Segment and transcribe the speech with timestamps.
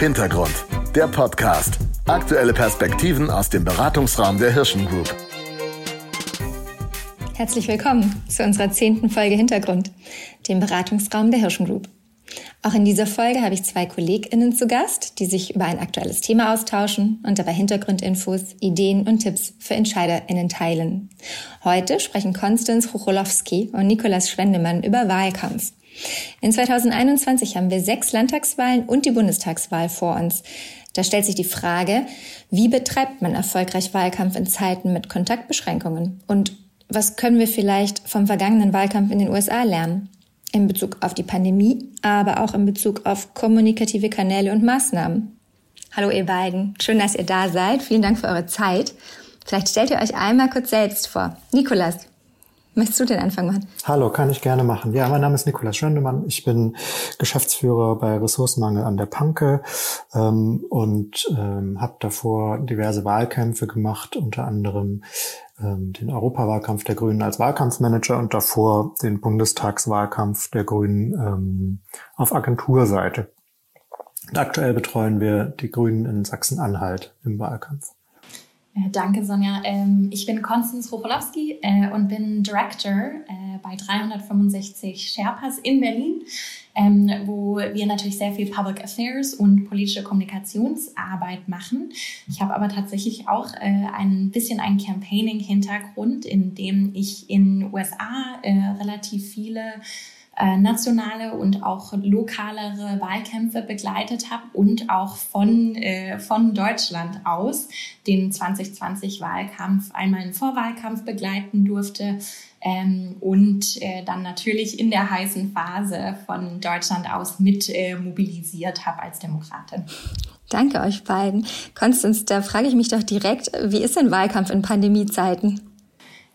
[0.00, 0.64] Hintergrund,
[0.94, 1.76] der Podcast.
[2.06, 5.14] Aktuelle Perspektiven aus dem Beratungsraum der Hirschen Group.
[7.34, 9.90] Herzlich willkommen zu unserer zehnten Folge Hintergrund,
[10.48, 11.86] dem Beratungsraum der Hirschen Group.
[12.62, 16.22] Auch in dieser Folge habe ich zwei KollegInnen zu Gast, die sich über ein aktuelles
[16.22, 21.10] Thema austauschen und dabei Hintergrundinfos, Ideen und Tipps für EntscheiderInnen teilen.
[21.62, 25.72] Heute sprechen Konstanz Rucholowski und Nikolas Schwendemann über Wahlkampf.
[26.40, 30.42] In 2021 haben wir sechs Landtagswahlen und die Bundestagswahl vor uns.
[30.94, 32.06] Da stellt sich die Frage,
[32.50, 36.20] wie betreibt man erfolgreich Wahlkampf in Zeiten mit Kontaktbeschränkungen?
[36.26, 36.56] Und
[36.88, 40.08] was können wir vielleicht vom vergangenen Wahlkampf in den USA lernen?
[40.52, 45.36] In Bezug auf die Pandemie, aber auch in Bezug auf kommunikative Kanäle und Maßnahmen.
[45.92, 47.82] Hallo ihr beiden, schön, dass ihr da seid.
[47.82, 48.94] Vielen Dank für eure Zeit.
[49.46, 51.36] Vielleicht stellt ihr euch einmal kurz selbst vor.
[51.52, 52.09] Nikolas,
[52.80, 53.68] Möchtest du den Anfang machen?
[53.84, 54.94] Hallo, kann ich gerne machen.
[54.94, 56.24] Ja, mein Name ist Nikolaus Schöndemann.
[56.26, 56.78] Ich bin
[57.18, 59.60] Geschäftsführer bei Ressourcenmangel an der Panke
[60.14, 65.04] ähm, und ähm, habe davor diverse Wahlkämpfe gemacht, unter anderem
[65.60, 71.80] ähm, den Europawahlkampf der Grünen als Wahlkampfmanager und davor den Bundestagswahlkampf der Grünen ähm,
[72.16, 73.30] auf Agenturseite.
[74.26, 77.90] Und aktuell betreuen wir die Grünen in Sachsen-Anhalt im Wahlkampf.
[78.74, 79.62] Äh, danke, Sonja.
[79.64, 86.22] Ähm, ich bin Konstanz Rocholowski äh, und bin Director äh, bei 365 Sherpas in Berlin,
[86.76, 91.90] ähm, wo wir natürlich sehr viel Public Affairs und politische Kommunikationsarbeit machen.
[92.28, 99.28] Ich habe aber tatsächlich auch ein bisschen einen Campaigning-Hintergrund, in dem ich in USA relativ
[99.30, 99.74] viele
[100.40, 107.68] äh, nationale und auch lokalere Wahlkämpfe begleitet habe und auch von, äh, von Deutschland aus
[108.06, 112.18] den 2020-Wahlkampf einmal einen Vorwahlkampf begleiten durfte
[112.62, 118.86] ähm, und äh, dann natürlich in der heißen Phase von Deutschland aus mit äh, mobilisiert
[118.86, 119.84] habe als Demokratin.
[120.48, 121.46] Danke euch beiden.
[121.74, 125.69] Konstanz, da frage ich mich doch direkt, wie ist denn Wahlkampf in Pandemiezeiten?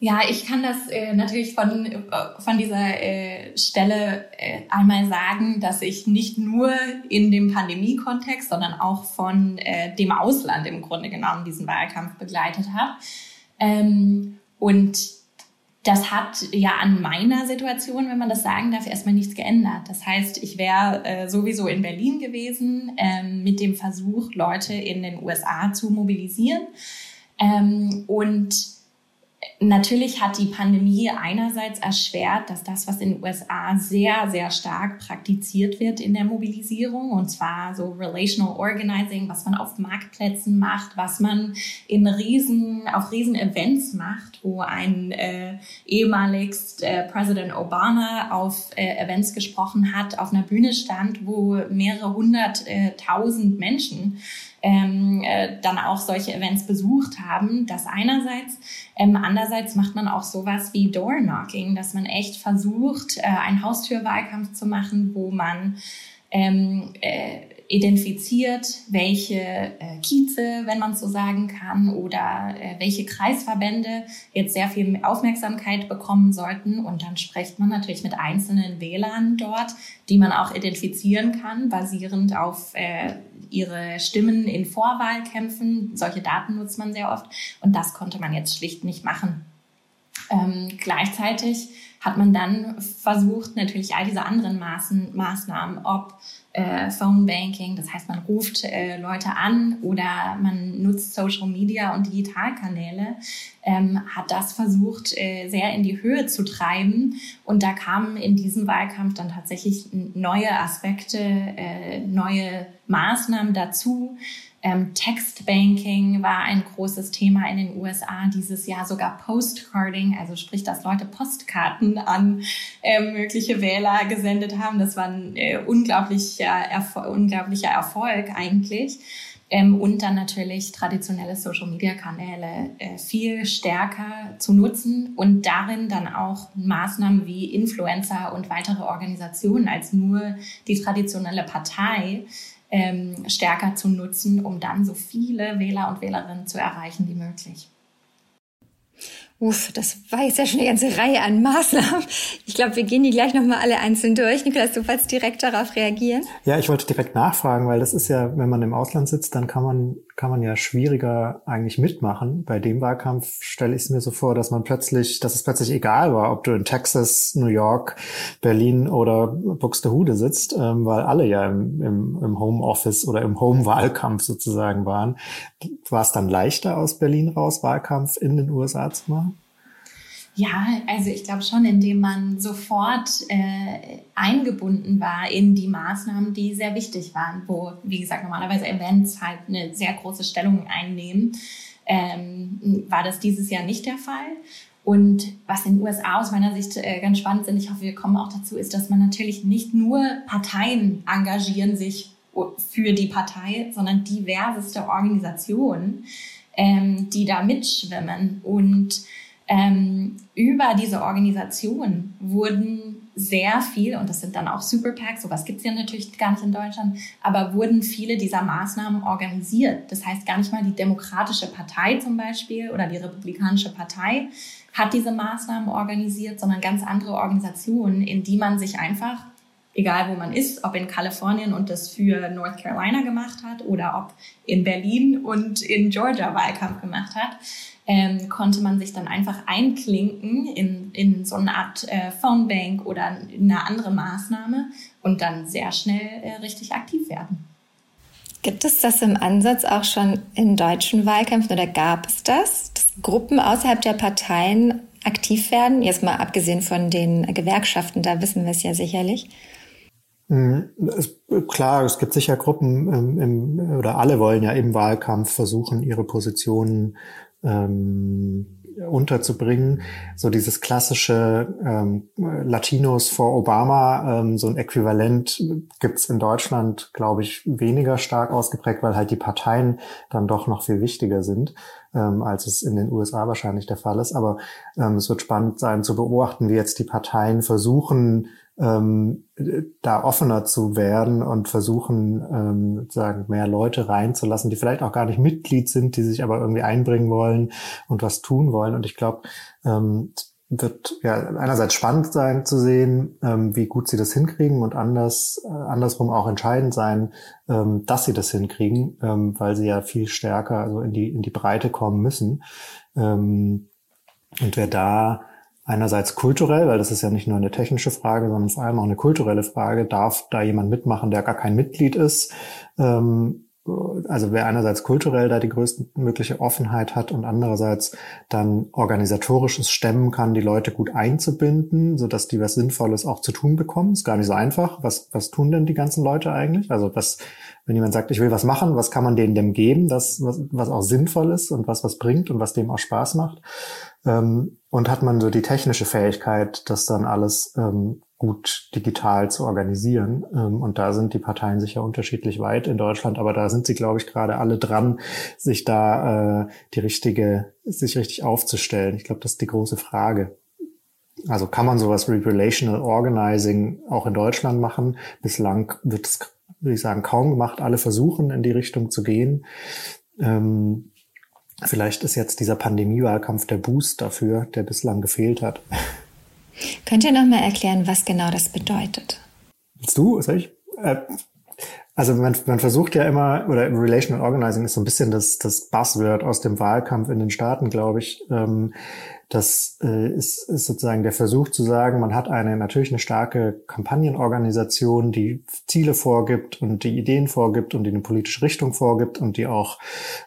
[0.06, 2.00] Ja, ich kann das äh, natürlich von, äh,
[2.38, 6.70] von dieser äh, Stelle äh, einmal sagen, dass ich nicht nur
[7.10, 12.68] in dem Pandemie-Kontext, sondern auch von äh, dem Ausland im Grunde genommen diesen Wahlkampf begleitet
[12.72, 12.92] habe.
[13.60, 14.96] Ähm, und
[15.82, 19.90] das hat ja an meiner Situation, wenn man das sagen darf, erstmal nichts geändert.
[19.90, 25.02] Das heißt, ich wäre äh, sowieso in Berlin gewesen ähm, mit dem Versuch, Leute in
[25.02, 26.68] den USA zu mobilisieren.
[27.40, 28.75] Ähm, und
[29.60, 35.00] Natürlich hat die Pandemie einerseits erschwert, dass das, was in den USA sehr, sehr stark
[35.00, 40.98] praktiziert wird in der Mobilisierung, und zwar so Relational Organizing, was man auf Marktplätzen macht,
[40.98, 41.54] was man
[41.88, 48.98] in riesen, auf riesen Events macht, wo ein äh, ehemaligst äh, Präsident Obama auf äh,
[48.98, 54.20] Events gesprochen hat, auf einer Bühne stand, wo mehrere hunderttausend Menschen
[54.66, 57.68] ähm, äh, dann auch solche Events besucht haben.
[57.68, 58.60] Das einerseits.
[58.98, 64.54] Ähm, andererseits macht man auch sowas wie Door-Knocking, dass man echt versucht, äh, einen Haustürwahlkampf
[64.54, 65.78] zu machen, wo man
[66.32, 74.04] ähm, äh, identifiziert, welche äh, Kieze, wenn man so sagen kann, oder äh, welche Kreisverbände
[74.34, 76.86] jetzt sehr viel Aufmerksamkeit bekommen sollten.
[76.86, 79.72] Und dann spricht man natürlich mit einzelnen Wählern dort,
[80.10, 83.16] die man auch identifizieren kann, basierend auf äh,
[83.50, 85.92] ihre Stimmen in Vorwahlkämpfen.
[85.96, 87.26] Solche Daten nutzt man sehr oft.
[87.62, 89.46] Und das konnte man jetzt schlicht nicht machen.
[90.30, 96.20] Ähm, gleichzeitig hat man dann versucht, natürlich all diese anderen Maßen, Maßnahmen, ob
[96.56, 101.94] äh, Phone Banking, das heißt, man ruft äh, Leute an oder man nutzt Social Media
[101.94, 103.18] und Digitalkanäle,
[103.64, 107.20] ähm, hat das versucht, äh, sehr in die Höhe zu treiben.
[107.44, 114.18] Und da kamen in diesem Wahlkampf dann tatsächlich neue Aspekte, äh, neue Maßnahmen dazu,
[114.66, 120.64] ähm, Textbanking war ein großes Thema in den USA dieses Jahr, sogar Postcarding, also sprich,
[120.64, 122.42] dass Leute Postkarten an
[122.82, 124.80] äh, mögliche Wähler gesendet haben.
[124.80, 128.98] Das war ein äh, unglaublicher, Erfol unglaublicher Erfolg eigentlich.
[129.52, 136.50] Ähm, und dann natürlich traditionelle Social-Media-Kanäle äh, viel stärker zu nutzen und darin dann auch
[136.56, 140.38] Maßnahmen wie Influencer und weitere Organisationen als nur
[140.68, 142.26] die traditionelle Partei
[142.72, 147.70] ähm, stärker zu nutzen, um dann so viele Wähler und Wählerinnen zu erreichen wie möglich.
[149.40, 152.06] Uff, das war jetzt ja schon eine ganze Reihe an Maßnahmen.
[152.46, 154.46] Ich glaube, wir gehen die gleich nochmal alle einzeln durch.
[154.46, 156.24] Nikolas, du wolltest direkt darauf reagieren?
[156.46, 159.48] Ja, ich wollte direkt nachfragen, weil das ist ja, wenn man im Ausland sitzt, dann
[159.48, 162.46] kann man kann man ja schwieriger eigentlich mitmachen.
[162.46, 165.72] Bei dem Wahlkampf stelle ich es mir so vor, dass man plötzlich, dass es plötzlich
[165.72, 167.98] egal war, ob du in Texas, New York,
[168.42, 174.24] Berlin oder Buxtehude sitzt, ähm, weil alle ja im, im, im Homeoffice oder im Home-Wahlkampf
[174.24, 175.18] sozusagen waren.
[175.90, 179.38] War es dann leichter aus Berlin raus, Wahlkampf in den USA zu machen?
[180.38, 186.54] Ja, also ich glaube schon, indem man sofort äh, eingebunden war in die Maßnahmen, die
[186.54, 191.32] sehr wichtig waren, wo, wie gesagt, normalerweise Events halt eine sehr große Stellung einnehmen,
[191.86, 194.28] ähm, war das dieses Jahr nicht der Fall.
[194.84, 197.96] Und was in den USA aus meiner Sicht äh, ganz spannend sind, ich hoffe, wir
[197.96, 202.12] kommen auch dazu, ist, dass man natürlich nicht nur Parteien engagieren sich
[202.58, 206.04] für die Partei, sondern diverseste Organisationen,
[206.58, 209.06] ähm, die da mitschwimmen und
[209.48, 215.46] ähm, über diese Organisation wurden sehr viel, und das sind dann auch Super PACs, sowas
[215.46, 219.90] gibt's ja natürlich gar nicht in Deutschland, aber wurden viele dieser Maßnahmen organisiert.
[219.92, 224.28] Das heißt, gar nicht mal die Demokratische Partei zum Beispiel oder die Republikanische Partei
[224.74, 229.26] hat diese Maßnahmen organisiert, sondern ganz andere Organisationen, in die man sich einfach,
[229.74, 233.98] egal wo man ist, ob in Kalifornien und das für North Carolina gemacht hat oder
[233.98, 234.14] ob
[234.46, 237.38] in Berlin und in Georgia Wahlkampf gemacht hat,
[237.88, 243.04] ähm, konnte man sich dann einfach einklinken in, in so eine Art äh, Phonebank oder
[243.06, 244.70] eine andere Maßnahme
[245.02, 247.46] und dann sehr schnell äh, richtig aktiv werden.
[248.42, 252.88] Gibt es das im Ansatz auch schon in deutschen Wahlkämpfen oder gab es das, dass
[253.02, 255.82] Gruppen außerhalb der Parteien aktiv werden?
[255.82, 259.30] Jetzt mal abgesehen von den Gewerkschaften, da wissen wir es ja sicherlich.
[260.28, 260.70] Mhm.
[260.98, 265.84] Es, klar, es gibt sicher Gruppen im, im, oder alle wollen ja im Wahlkampf versuchen,
[265.84, 266.98] ihre Positionen
[267.46, 268.48] ähm,
[268.90, 269.82] unterzubringen.
[270.16, 275.42] So dieses klassische ähm, Latinos vor Obama, ähm, so ein Äquivalent
[275.80, 280.64] gibt's in Deutschland, glaube ich, weniger stark ausgeprägt, weil halt die Parteien dann doch noch
[280.64, 281.54] viel wichtiger sind,
[281.96, 284.14] ähm, als es in den USA wahrscheinlich der Fall ist.
[284.14, 284.38] Aber
[284.78, 288.28] ähm, es wird spannend sein zu beobachten, wie jetzt die Parteien versuchen,
[288.58, 289.26] ähm,
[289.82, 295.06] da offener zu werden und versuchen, ähm, sozusagen mehr Leute reinzulassen, die vielleicht auch gar
[295.06, 297.52] nicht Mitglied sind, die sich aber irgendwie einbringen wollen
[297.88, 298.76] und was tun wollen.
[298.76, 299.24] Und ich glaube,
[299.66, 300.14] ähm,
[300.50, 305.42] wird ja einerseits spannend sein zu sehen, ähm, wie gut sie das hinkriegen und anders
[305.44, 307.14] äh, andersrum auch entscheidend sein,
[307.50, 311.24] ähm, dass sie das hinkriegen, ähm, weil sie ja viel stärker also in die in
[311.24, 312.44] die Breite kommen müssen.
[312.96, 313.70] Ähm,
[314.42, 315.22] und wer da
[315.64, 318.84] einerseits kulturell, weil das ist ja nicht nur eine technische Frage, sondern vor allem auch
[318.84, 322.32] eine kulturelle Frage, darf da jemand mitmachen, der gar kein Mitglied ist?
[322.78, 327.98] Ähm, also wer einerseits kulturell da die größtmögliche Offenheit hat und andererseits
[328.30, 333.32] dann organisatorisches stemmen kann, die Leute gut einzubinden, so dass die was Sinnvolles auch zu
[333.32, 334.84] tun bekommen, ist gar nicht so einfach.
[334.84, 336.70] Was, was tun denn die ganzen Leute eigentlich?
[336.70, 337.18] Also was,
[337.66, 340.42] wenn jemand sagt, ich will was machen, was kann man denen dem geben, das, was,
[340.52, 343.42] was auch sinnvoll ist und was was bringt und was dem auch Spaß macht?
[344.06, 349.44] Ähm, und hat man so die technische Fähigkeit, das dann alles ähm, gut digital zu
[349.44, 350.26] organisieren.
[350.34, 353.76] Ähm, und da sind die Parteien sicher unterschiedlich weit in Deutschland, aber da sind sie,
[353.76, 355.00] glaube ich, gerade alle dran,
[355.38, 358.96] sich da äh, die richtige, sich richtig aufzustellen.
[358.96, 360.38] Ich glaube, das ist die große Frage.
[361.28, 364.98] Also kann man sowas wie Relational Organizing auch in Deutschland machen?
[365.22, 366.20] Bislang wird es,
[366.60, 367.62] würde ich sagen, kaum gemacht.
[367.62, 369.46] Alle versuchen, in die Richtung zu gehen.
[370.20, 370.92] Ähm,
[371.64, 375.62] Vielleicht ist jetzt dieser Pandemiewahlkampf der Boost dafür, der bislang gefehlt hat.
[376.86, 379.20] Könnt ihr noch mal erklären, was genau das bedeutet?
[379.76, 380.22] Willst du?
[380.22, 380.52] Soll ich?
[380.82, 380.98] Äh,
[381.96, 385.70] also man, man versucht ja immer, oder Relational Organizing ist so ein bisschen das, das
[385.70, 388.22] Buzzword aus dem Wahlkampf in den Staaten, glaube ich.
[388.30, 388.74] Ähm,
[389.30, 393.62] das äh, ist, ist sozusagen der Versuch zu sagen, man hat eine natürlich eine starke
[393.68, 399.38] Kampagnenorganisation, die Ziele vorgibt und die Ideen vorgibt und die eine politische Richtung vorgibt und
[399.38, 399.80] die auch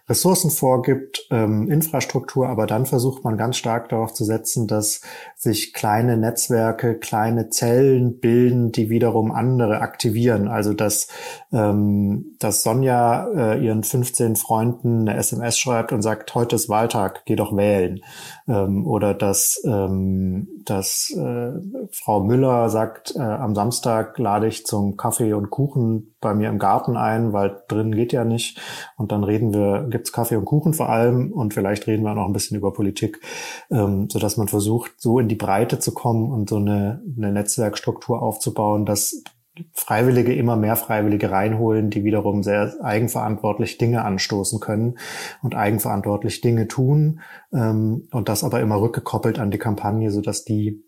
[0.09, 5.01] Ressourcen vorgibt, ähm, Infrastruktur, aber dann versucht man ganz stark darauf zu setzen, dass
[5.37, 10.49] sich kleine Netzwerke, kleine Zellen bilden, die wiederum andere aktivieren.
[10.49, 11.07] Also dass,
[11.53, 17.23] ähm, dass Sonja äh, ihren 15 Freunden eine SMS schreibt und sagt, heute ist Wahltag,
[17.27, 18.01] geh doch wählen
[18.49, 21.53] ähm, oder dass, ähm, dass äh,
[21.93, 26.59] Frau Müller sagt, äh, am Samstag lade ich zum Kaffee und Kuchen bei mir im
[26.59, 28.61] Garten ein, weil drin geht ja nicht.
[28.97, 32.17] Und dann reden wir, gibt's Kaffee und Kuchen vor allem und vielleicht reden wir auch
[32.17, 33.21] noch ein bisschen über Politik,
[33.71, 37.33] ähm, so dass man versucht, so in die Breite zu kommen und so eine, eine
[37.33, 39.23] Netzwerkstruktur aufzubauen, dass
[39.73, 44.99] Freiwillige immer mehr Freiwillige reinholen, die wiederum sehr eigenverantwortlich Dinge anstoßen können
[45.43, 47.21] und eigenverantwortlich Dinge tun
[47.53, 50.85] ähm, und das aber immer rückgekoppelt an die Kampagne, so dass die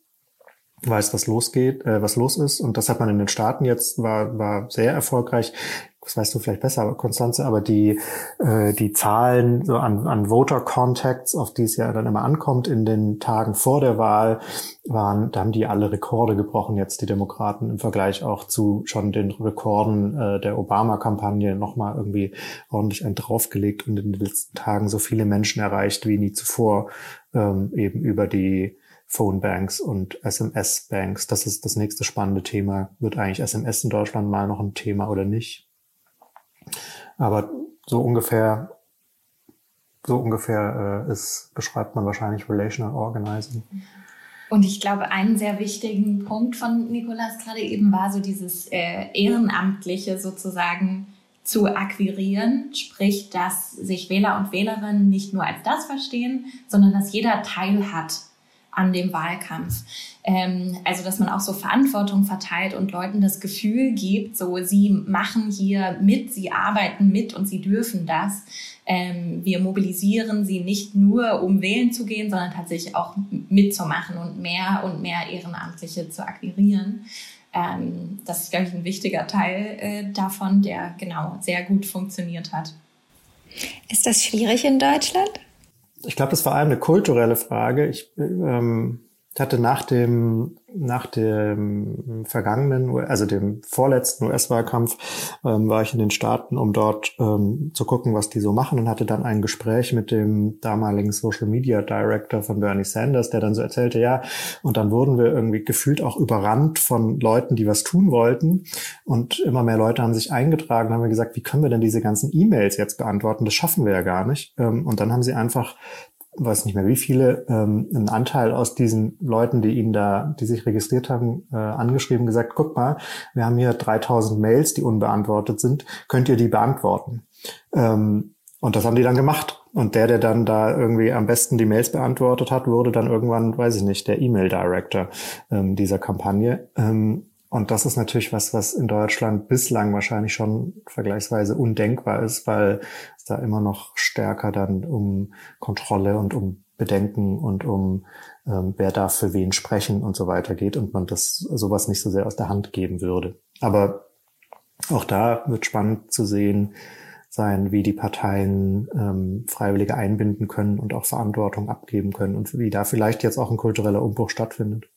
[0.82, 2.60] weiß, was losgeht, äh, was los ist.
[2.60, 5.52] Und das hat man in den Staaten jetzt, war, war sehr erfolgreich.
[6.02, 8.00] Das weißt du vielleicht besser, Konstanze, aber die,
[8.38, 12.68] äh, die Zahlen so an, an Voter Contacts, auf die es ja dann immer ankommt
[12.68, 14.40] in den Tagen vor der Wahl,
[14.86, 19.12] waren, da haben die alle Rekorde gebrochen, jetzt die Demokraten im Vergleich auch zu schon
[19.12, 22.34] den Rekorden äh, der Obama-Kampagne nochmal irgendwie
[22.70, 26.90] ordentlich einen draufgelegt und in den letzten Tagen so viele Menschen erreicht wie nie zuvor,
[27.34, 31.26] ähm, eben über die Phonebanks und SMS-Banks.
[31.26, 32.90] Das ist das nächste spannende Thema.
[33.00, 35.69] Wird eigentlich SMS in Deutschland mal noch ein Thema oder nicht?
[37.18, 37.50] Aber
[37.86, 38.76] so ungefähr,
[40.06, 43.62] so ungefähr äh, ist, beschreibt man wahrscheinlich Relational Organizing.
[44.48, 49.06] Und ich glaube, einen sehr wichtigen Punkt von Nikolas gerade eben war so dieses äh,
[49.14, 51.06] Ehrenamtliche sozusagen
[51.44, 57.12] zu akquirieren, sprich, dass sich Wähler und Wählerinnen nicht nur als das verstehen, sondern dass
[57.12, 58.20] jeder Teil hat
[58.72, 59.82] an dem Wahlkampf.
[60.24, 64.90] Ähm, also, dass man auch so Verantwortung verteilt und Leuten das Gefühl gibt, so, sie
[64.90, 68.42] machen hier mit, sie arbeiten mit und sie dürfen das.
[68.86, 73.14] Ähm, wir mobilisieren sie nicht nur, um wählen zu gehen, sondern tatsächlich auch
[73.48, 77.06] mitzumachen und mehr und mehr Ehrenamtliche zu akquirieren.
[77.52, 82.52] Ähm, das ist, glaube ich, ein wichtiger Teil äh, davon, der genau sehr gut funktioniert
[82.52, 82.74] hat.
[83.88, 85.30] Ist das schwierig in Deutschland?
[86.04, 87.86] Ich glaube, das war eine kulturelle Frage.
[87.88, 94.96] Ich ähm, hatte nach dem nach dem vergangenen, also dem vorletzten US-Wahlkampf,
[95.44, 98.78] ähm, war ich in den Staaten, um dort ähm, zu gucken, was die so machen
[98.78, 103.40] und hatte dann ein Gespräch mit dem damaligen Social Media Director von Bernie Sanders, der
[103.40, 104.22] dann so erzählte, ja,
[104.62, 108.64] und dann wurden wir irgendwie gefühlt auch überrannt von Leuten, die was tun wollten
[109.04, 112.00] und immer mehr Leute haben sich eingetragen, haben wir gesagt, wie können wir denn diese
[112.00, 113.44] ganzen E-Mails jetzt beantworten?
[113.44, 114.54] Das schaffen wir ja gar nicht.
[114.58, 115.76] Ähm, und dann haben sie einfach
[116.36, 120.46] weiß nicht mehr wie viele, ähm, einen Anteil aus diesen Leuten, die ihn da, die
[120.46, 122.98] sich registriert haben, äh, angeschrieben, gesagt, guck mal,
[123.34, 127.22] wir haben hier 3000 Mails, die unbeantwortet sind, könnt ihr die beantworten?
[127.74, 129.56] Ähm, und das haben die dann gemacht.
[129.72, 133.56] Und der, der dann da irgendwie am besten die Mails beantwortet hat, wurde dann irgendwann,
[133.56, 135.08] weiß ich nicht, der E-Mail-Director
[135.50, 136.68] ähm, dieser Kampagne.
[136.76, 142.46] Ähm, und das ist natürlich was, was in Deutschland bislang wahrscheinlich schon vergleichsweise undenkbar ist,
[142.46, 142.80] weil
[143.16, 148.06] es da immer noch stärker dann um Kontrolle und um Bedenken und um
[148.46, 152.00] ähm, wer darf für wen sprechen und so weiter geht und man das sowas nicht
[152.00, 153.40] so sehr aus der Hand geben würde.
[153.60, 154.06] Aber
[154.88, 156.74] auch da wird spannend zu sehen
[157.30, 162.70] sein, wie die Parteien ähm, Freiwillige einbinden können und auch Verantwortung abgeben können und wie
[162.70, 164.89] da vielleicht jetzt auch ein kultureller Umbruch stattfindet.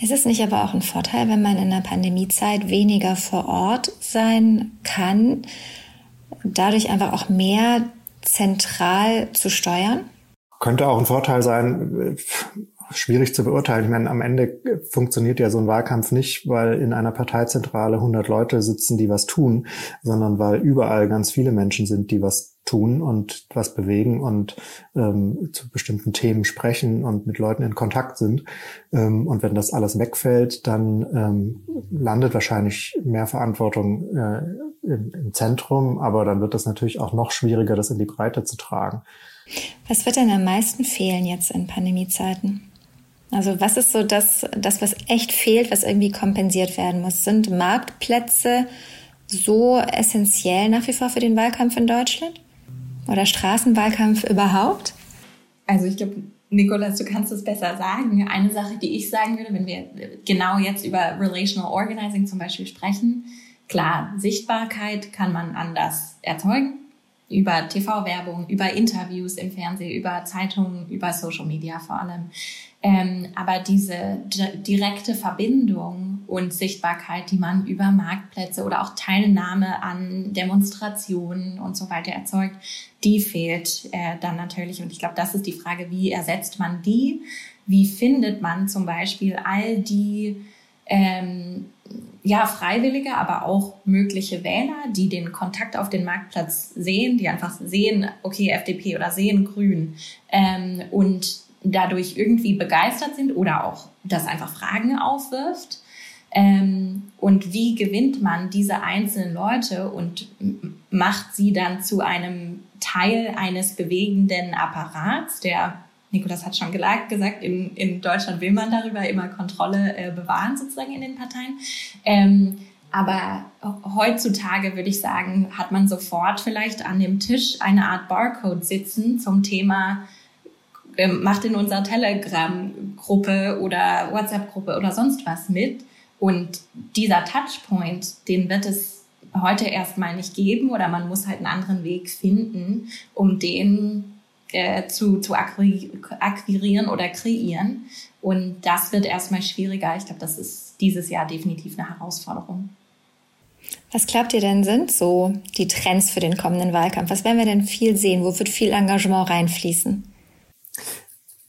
[0.00, 3.92] Ist es nicht aber auch ein Vorteil, wenn man in der Pandemiezeit weniger vor Ort
[4.00, 5.42] sein kann,
[6.42, 7.82] dadurch einfach auch mehr
[8.22, 10.00] zentral zu steuern?
[10.60, 12.16] Könnte auch ein Vorteil sein,
[12.90, 13.84] schwierig zu beurteilen.
[13.84, 14.60] Ich meine, am Ende
[14.90, 19.26] funktioniert ja so ein Wahlkampf nicht, weil in einer Parteizentrale 100 Leute sitzen, die was
[19.26, 19.66] tun,
[20.02, 24.56] sondern weil überall ganz viele Menschen sind, die was tun und was bewegen und
[24.96, 28.44] ähm, zu bestimmten Themen sprechen und mit Leuten in Kontakt sind.
[28.92, 34.38] Ähm, und wenn das alles wegfällt, dann ähm, landet wahrscheinlich mehr Verantwortung äh,
[34.82, 38.44] im, im Zentrum, aber dann wird es natürlich auch noch schwieriger, das in die Breite
[38.44, 39.02] zu tragen.
[39.88, 42.62] Was wird denn am meisten fehlen jetzt in Pandemiezeiten?
[43.34, 47.24] Also was ist so das, das, was echt fehlt, was irgendwie kompensiert werden muss?
[47.24, 48.66] Sind Marktplätze
[49.26, 52.40] so essentiell nach wie vor für den Wahlkampf in Deutschland?
[53.08, 54.94] Oder Straßenwahlkampf überhaupt?
[55.66, 58.26] Also ich glaube, Nikolas, du kannst es besser sagen.
[58.28, 59.88] Eine Sache, die ich sagen würde, wenn wir
[60.24, 63.24] genau jetzt über Relational Organizing zum Beispiel sprechen,
[63.68, 66.78] klar, Sichtbarkeit kann man anders erzeugen.
[67.28, 72.30] Über TV-Werbung, über Interviews im Fernsehen, über Zeitungen, über Social Media vor allem.
[72.84, 80.34] Ähm, aber diese direkte Verbindung und Sichtbarkeit, die man über Marktplätze oder auch Teilnahme an
[80.34, 82.56] Demonstrationen und so weiter erzeugt,
[83.02, 84.82] die fehlt äh, dann natürlich.
[84.82, 87.22] Und ich glaube, das ist die Frage, wie ersetzt man die?
[87.66, 90.44] Wie findet man zum Beispiel all die
[90.84, 91.64] ähm,
[92.22, 97.58] ja, Freiwillige, aber auch mögliche Wähler, die den Kontakt auf den Marktplatz sehen, die einfach
[97.60, 99.94] sehen, okay, FDP oder sehen Grün
[100.30, 105.80] ähm, und dadurch irgendwie begeistert sind oder auch das einfach Fragen aufwirft.
[106.30, 110.28] Ähm, und wie gewinnt man diese einzelnen Leute und
[110.90, 115.78] macht sie dann zu einem Teil eines bewegenden Apparats, der
[116.10, 120.92] Nikolas hat schon gesagt, in, in Deutschland will man darüber immer Kontrolle äh, bewahren, sozusagen
[120.92, 121.58] in den Parteien.
[122.04, 122.58] Ähm,
[122.92, 123.46] aber
[123.96, 129.18] heutzutage würde ich sagen, hat man sofort vielleicht an dem Tisch eine Art Barcode sitzen
[129.18, 130.06] zum Thema
[131.08, 135.84] macht in unserer Telegram-Gruppe oder WhatsApp-Gruppe oder sonst was mit.
[136.18, 136.60] Und
[136.96, 139.04] dieser Touchpoint, den wird es
[139.40, 144.14] heute erstmal nicht geben oder man muss halt einen anderen Weg finden, um den
[144.52, 147.86] äh, zu, zu akquirieren oder kreieren.
[148.22, 149.96] Und das wird erstmal schwieriger.
[149.96, 152.70] Ich glaube, das ist dieses Jahr definitiv eine Herausforderung.
[153.90, 157.10] Was glaubt ihr denn sind so die Trends für den kommenden Wahlkampf?
[157.10, 158.22] Was werden wir denn viel sehen?
[158.22, 160.13] Wo wird viel Engagement reinfließen?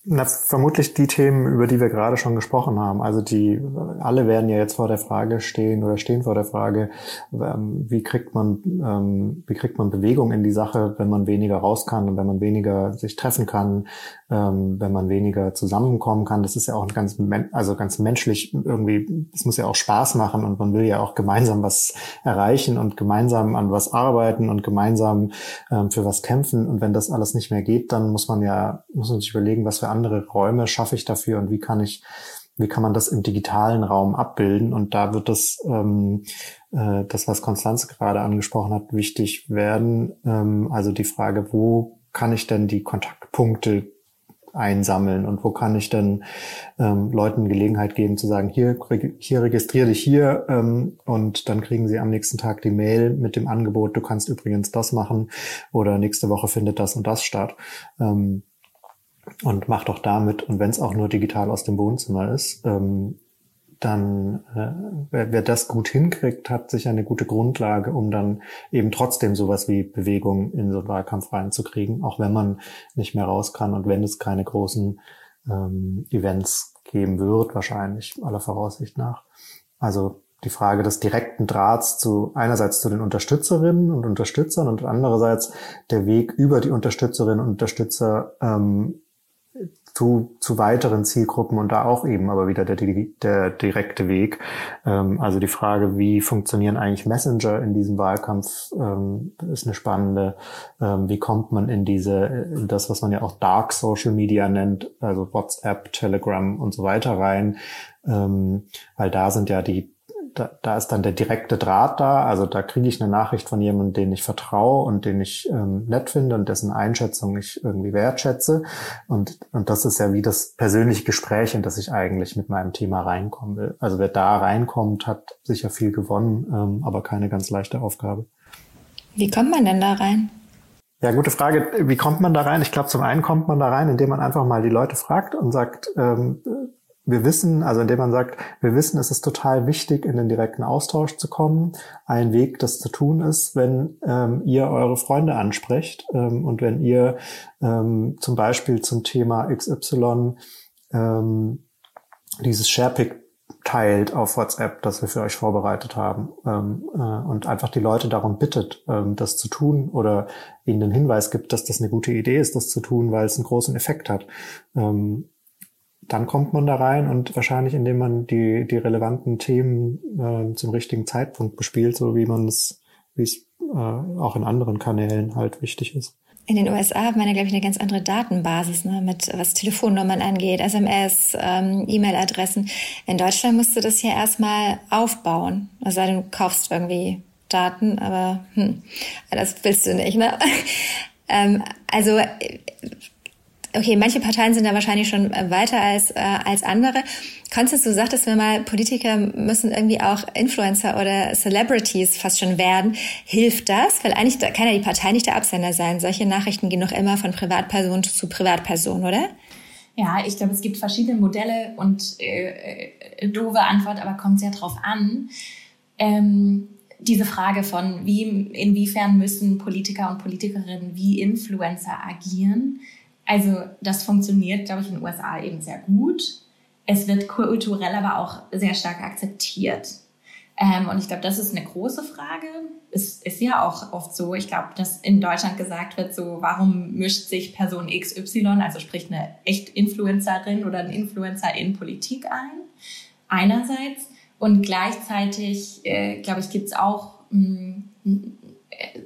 [0.07, 3.01] Na, vermutlich die Themen, über die wir gerade schon gesprochen haben.
[3.01, 3.59] Also die,
[3.99, 6.91] alle werden ja jetzt vor der Frage stehen oder stehen vor der Frage,
[7.33, 11.57] ähm, wie kriegt man, ähm, wie kriegt man Bewegung in die Sache, wenn man weniger
[11.57, 13.87] raus kann und wenn man weniger sich treffen kann,
[14.29, 16.43] ähm, wenn man weniger zusammenkommen kann.
[16.43, 17.19] Das ist ja auch ganz,
[17.51, 21.15] also ganz menschlich irgendwie, es muss ja auch Spaß machen und man will ja auch
[21.15, 25.31] gemeinsam was erreichen und gemeinsam an was arbeiten und gemeinsam
[25.89, 26.67] für was kämpfen.
[26.67, 29.65] Und wenn das alles nicht mehr geht, dann muss man ja, muss man sich überlegen,
[29.65, 32.03] was für andere Räume schaffe ich dafür und wie kann ich
[32.57, 34.73] wie kann man das im digitalen Raum abbilden?
[34.73, 36.23] Und da wird das, ähm,
[36.71, 40.13] äh, das, was Konstanze gerade angesprochen hat, wichtig werden.
[40.25, 43.91] Ähm, also die Frage, wo kann ich denn die Kontaktpunkte
[44.53, 46.23] einsammeln und wo kann ich denn
[46.79, 48.77] ähm, Leuten Gelegenheit geben zu sagen, hier,
[49.19, 53.35] hier registriere dich hier ähm, und dann kriegen sie am nächsten Tag die Mail mit
[53.35, 55.29] dem Angebot, du kannst übrigens das machen
[55.73, 57.57] oder nächste Woche findet das und das statt.
[57.99, 58.43] Ähm,
[59.43, 63.19] und mach doch damit, und wenn es auch nur digital aus dem Wohnzimmer ist, ähm,
[63.79, 68.41] dann äh, wer, wer das gut hinkriegt, hat sich eine gute Grundlage, um dann
[68.71, 72.61] eben trotzdem sowas wie Bewegung in so einen Wahlkampf reinzukriegen, auch wenn man
[72.95, 74.99] nicht mehr raus kann und wenn es keine großen
[75.49, 79.23] ähm, Events geben wird, wahrscheinlich aller Voraussicht nach.
[79.79, 85.51] Also die Frage des direkten Drahts zu einerseits zu den Unterstützerinnen und Unterstützern und andererseits
[85.89, 89.01] der Weg über die Unterstützerinnen und Unterstützer ähm,
[89.93, 94.39] zu, zu weiteren Zielgruppen und da auch eben aber wieder der, der direkte Weg.
[94.85, 100.35] Ähm, also die Frage, wie funktionieren eigentlich Messenger in diesem Wahlkampf, ähm, ist eine spannende.
[100.81, 104.49] Ähm, wie kommt man in diese, in das, was man ja auch Dark Social Media
[104.49, 107.57] nennt, also WhatsApp, Telegram und so weiter rein,
[108.05, 108.63] ähm,
[108.97, 109.94] weil da sind ja die
[110.35, 112.25] da, da ist dann der direkte Draht da.
[112.25, 115.85] Also da kriege ich eine Nachricht von jemandem, den ich vertraue und den ich ähm,
[115.87, 118.63] nett finde und dessen Einschätzung ich irgendwie wertschätze.
[119.07, 122.73] Und, und das ist ja wie das persönliche Gespräch, in das ich eigentlich mit meinem
[122.73, 123.75] Thema reinkommen will.
[123.79, 128.25] Also wer da reinkommt, hat sicher viel gewonnen, ähm, aber keine ganz leichte Aufgabe.
[129.15, 130.29] Wie kommt man denn da rein?
[131.01, 131.67] Ja, gute Frage.
[131.87, 132.61] Wie kommt man da rein?
[132.61, 135.35] Ich glaube, zum einen kommt man da rein, indem man einfach mal die Leute fragt
[135.35, 136.41] und sagt, ähm,
[137.05, 140.63] wir wissen, also indem man sagt, wir wissen, es ist total wichtig, in den direkten
[140.63, 141.73] Austausch zu kommen.
[142.05, 146.81] Ein Weg, das zu tun ist, wenn ähm, ihr eure Freunde ansprecht ähm, und wenn
[146.81, 147.17] ihr
[147.61, 150.35] ähm, zum Beispiel zum Thema XY
[150.91, 151.67] ähm,
[152.41, 153.21] dieses Sharepick
[153.63, 158.09] teilt auf WhatsApp, das wir für euch vorbereitet haben ähm, äh, und einfach die Leute
[158.09, 160.27] darum bittet, ähm, das zu tun oder
[160.65, 163.37] ihnen den Hinweis gibt, dass das eine gute Idee ist, das zu tun, weil es
[163.37, 164.25] einen großen Effekt hat.
[164.75, 165.29] Ähm,
[166.07, 170.69] dann kommt man da rein und wahrscheinlich, indem man die, die relevanten Themen äh, zum
[170.69, 172.81] richtigen Zeitpunkt bespielt, so wie man es,
[173.15, 176.17] wie es äh, auch in anderen Kanälen halt wichtig ist.
[176.47, 179.55] In den USA hat man ja, glaube ich, eine ganz andere Datenbasis, ne, mit was
[179.55, 182.69] Telefonnummern angeht, SMS, ähm, E-Mail-Adressen.
[183.07, 185.69] In Deutschland musst du das ja erstmal aufbauen.
[185.83, 188.83] Also du kaufst irgendwie Daten, aber hm,
[189.31, 190.37] das willst du nicht, ne?
[191.27, 192.19] ähm, also
[193.77, 197.03] okay, manche Parteien sind da wahrscheinlich schon äh, weiter als, äh, als andere.
[197.53, 202.95] Konstanz, du sagtest mir mal, Politiker müssen irgendwie auch Influencer oder Celebrities fast schon werden.
[203.25, 204.03] Hilft das?
[204.03, 205.99] Weil eigentlich kann ja die Partei nicht der Absender sein.
[205.99, 209.29] Solche Nachrichten gehen noch immer von Privatperson zu Privatperson, oder?
[209.95, 214.51] Ja, ich glaube, es gibt verschiedene Modelle und äh, äh, doofe Antwort, aber kommt sehr
[214.51, 215.29] drauf an.
[215.97, 216.67] Ähm,
[216.99, 222.81] diese Frage von wie, inwiefern müssen Politiker und Politikerinnen wie Influencer agieren,
[223.25, 226.21] also das funktioniert, glaube ich, in den USA eben sehr gut.
[226.85, 229.87] Es wird kulturell aber auch sehr stark akzeptiert.
[230.57, 232.47] Ähm, und ich glaube, das ist eine große Frage.
[232.91, 236.93] Es ist ja auch oft so, ich glaube, dass in Deutschland gesagt wird, so, warum
[236.93, 242.61] mischt sich Person XY, also sprich eine echt Influencerin oder ein Influencer in Politik ein?
[243.27, 244.09] Einerseits.
[244.39, 248.37] Und gleichzeitig, äh, glaube ich, gibt es auch, mh, mm,
[248.69, 248.99] äh,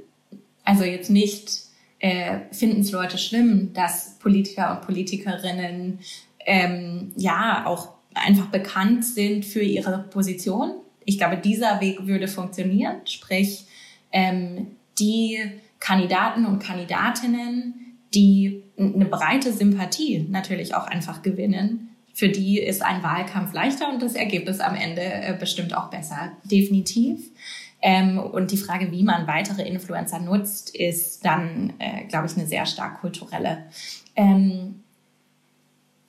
[0.65, 1.68] also jetzt nicht
[1.99, 5.99] äh, finden es Leute schlimm, dass Politiker und Politikerinnen
[6.45, 10.73] ähm, ja auch einfach bekannt sind für ihre Position.
[11.05, 13.65] Ich glaube, dieser Weg würde funktionieren, sprich
[14.11, 14.67] ähm,
[14.99, 15.39] die
[15.79, 23.01] Kandidaten und Kandidatinnen, die eine breite Sympathie natürlich auch einfach gewinnen, für die ist ein
[23.01, 27.31] Wahlkampf leichter und das Ergebnis am Ende äh, bestimmt auch besser, definitiv.
[27.81, 32.45] Ähm, und die Frage, wie man weitere Influencer nutzt, ist dann, äh, glaube ich, eine
[32.45, 33.65] sehr stark kulturelle.
[34.15, 34.83] Ähm,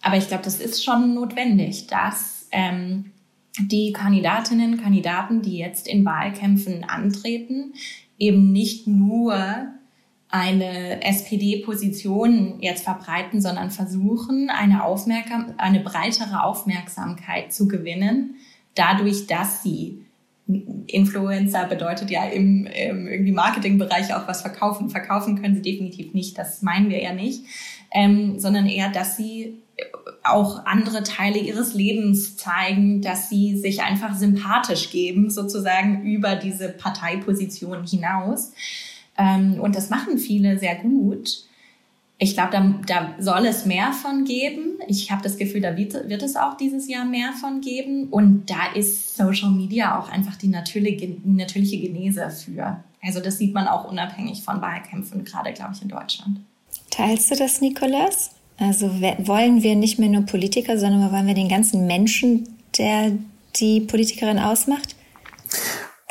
[0.03, 3.13] aber ich glaube, das ist schon notwendig, dass ähm,
[3.59, 7.75] die Kandidatinnen, Kandidaten, die jetzt in Wahlkämpfen antreten,
[8.19, 9.69] eben nicht nur
[10.29, 18.37] eine SPD-Position jetzt verbreiten, sondern versuchen, eine, Aufmerksam eine breitere Aufmerksamkeit zu gewinnen,
[18.75, 20.07] dadurch, dass sie
[20.87, 24.91] Influencer bedeutet ja im, im irgendwie Marketingbereich auch was verkaufen.
[24.91, 27.45] Verkaufen können sie definitiv nicht, das meinen wir ja nicht,
[27.93, 29.59] ähm, sondern eher, dass sie
[30.23, 36.69] auch andere Teile ihres Lebens zeigen, dass sie sich einfach sympathisch geben, sozusagen über diese
[36.69, 38.53] Parteiposition hinaus.
[39.17, 41.45] Ähm, und das machen viele sehr gut.
[42.23, 44.79] Ich glaube, da, da soll es mehr von geben.
[44.87, 48.09] Ich habe das Gefühl, da wird, wird, es auch dieses Jahr mehr von geben.
[48.11, 52.85] Und da ist Social Media auch einfach die natürliche, natürliche Genese für.
[53.03, 56.41] Also das sieht man auch unabhängig von Wahlkämpfen, gerade, glaube ich, in Deutschland.
[56.91, 58.33] Teilst du das, Nikolas?
[58.59, 63.13] Also wollen wir nicht mehr nur Politiker, sondern wollen wir den ganzen Menschen, der
[63.57, 64.95] die Politikerin ausmacht?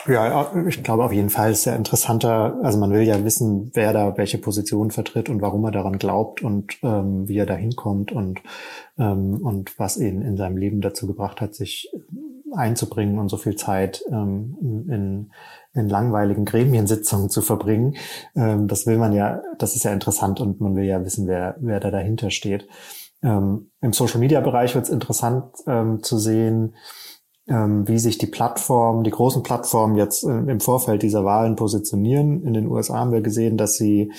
[0.07, 2.57] Ja, ich glaube auf jeden Fall ist ja interessanter.
[2.63, 6.41] Also man will ja wissen, wer da welche Position vertritt und warum er daran glaubt
[6.41, 8.41] und ähm, wie er da hinkommt und,
[8.97, 11.91] ähm, und was ihn in seinem Leben dazu gebracht hat, sich
[12.55, 14.57] einzubringen und so viel Zeit ähm,
[14.89, 15.31] in,
[15.73, 17.95] in langweiligen Gremiensitzungen zu verbringen.
[18.35, 21.55] Ähm, das will man ja, das ist ja interessant und man will ja wissen, wer,
[21.59, 22.67] wer da dahinter steht.
[23.21, 26.75] Ähm, Im Social-Media-Bereich wird es interessant ähm, zu sehen,
[27.49, 32.43] wie sich die Plattformen, die großen Plattformen jetzt äh, im Vorfeld dieser Wahlen positionieren.
[32.43, 34.11] In den USA haben wir gesehen, dass sie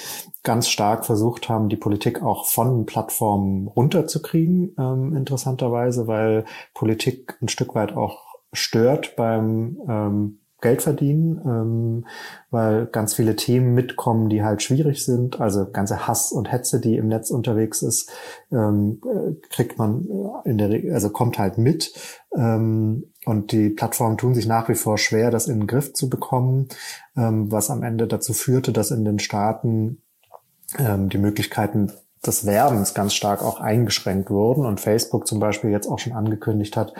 [0.42, 7.48] ganz stark versucht haben, die Politik auch von Plattformen runterzukriegen, ähm, interessanterweise, weil Politik ein
[7.48, 8.18] Stück weit auch
[8.52, 12.06] stört beim ähm, Geld verdienen, ähm,
[12.50, 15.40] weil ganz viele Themen mitkommen, die halt schwierig sind.
[15.40, 18.10] Also ganze Hass und Hetze, die im Netz unterwegs ist,
[18.52, 21.92] ähm, äh, kriegt man äh, in der Regel, also kommt halt mit.
[22.36, 26.09] Ähm, und die Plattformen tun sich nach wie vor schwer, das in den Griff zu
[26.09, 26.68] bekommen,
[27.16, 30.02] ähm, was am Ende dazu führte, dass in den Staaten
[30.78, 31.92] ähm, die Möglichkeiten
[32.24, 36.76] des Werbens ganz stark auch eingeschränkt wurden und Facebook zum Beispiel jetzt auch schon angekündigt
[36.76, 36.92] hat,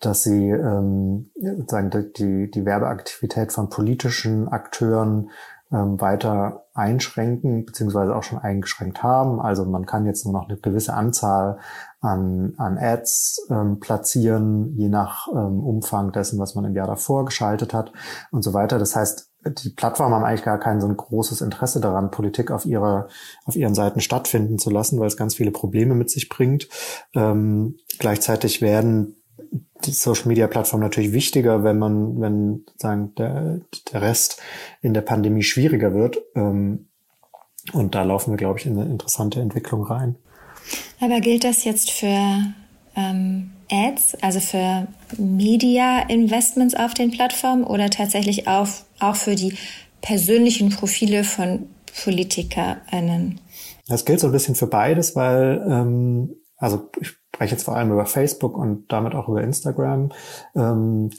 [0.00, 5.30] dass sie ähm, sozusagen die, die Werbeaktivität von politischen Akteuren
[5.70, 9.40] ähm, weiter einschränken, beziehungsweise auch schon eingeschränkt haben.
[9.40, 11.58] Also man kann jetzt nur noch eine gewisse Anzahl
[12.02, 17.24] an, an Ads ähm, platzieren, je nach ähm, Umfang dessen, was man im Jahr davor
[17.24, 17.92] geschaltet hat
[18.32, 18.78] und so weiter.
[18.78, 22.66] Das heißt, die Plattformen haben eigentlich gar kein so ein großes Interesse daran, Politik auf
[22.66, 23.08] ihrer,
[23.44, 26.68] auf ihren Seiten stattfinden zu lassen, weil es ganz viele Probleme mit sich bringt.
[27.14, 29.16] Ähm, gleichzeitig werden
[29.84, 33.60] die Social Media Plattformen natürlich wichtiger, wenn man, wenn sagen der,
[33.92, 34.40] der Rest
[34.80, 36.18] in der Pandemie schwieriger wird.
[36.34, 36.88] Ähm,
[37.72, 40.16] und da laufen wir, glaube ich, in eine interessante Entwicklung rein.
[41.00, 42.52] Aber gilt das jetzt für
[42.96, 48.68] ähm, Ads, also für Media-Investments auf den Plattformen oder tatsächlich auch,
[49.00, 49.54] auch für die
[50.00, 51.66] persönlichen Profile von
[52.04, 53.40] PolitikerInnen?
[53.88, 57.92] Das gilt so ein bisschen für beides, weil, ähm, also ich spreche jetzt vor allem
[57.92, 60.12] über Facebook und damit auch über Instagram.
[60.54, 61.10] Ähm,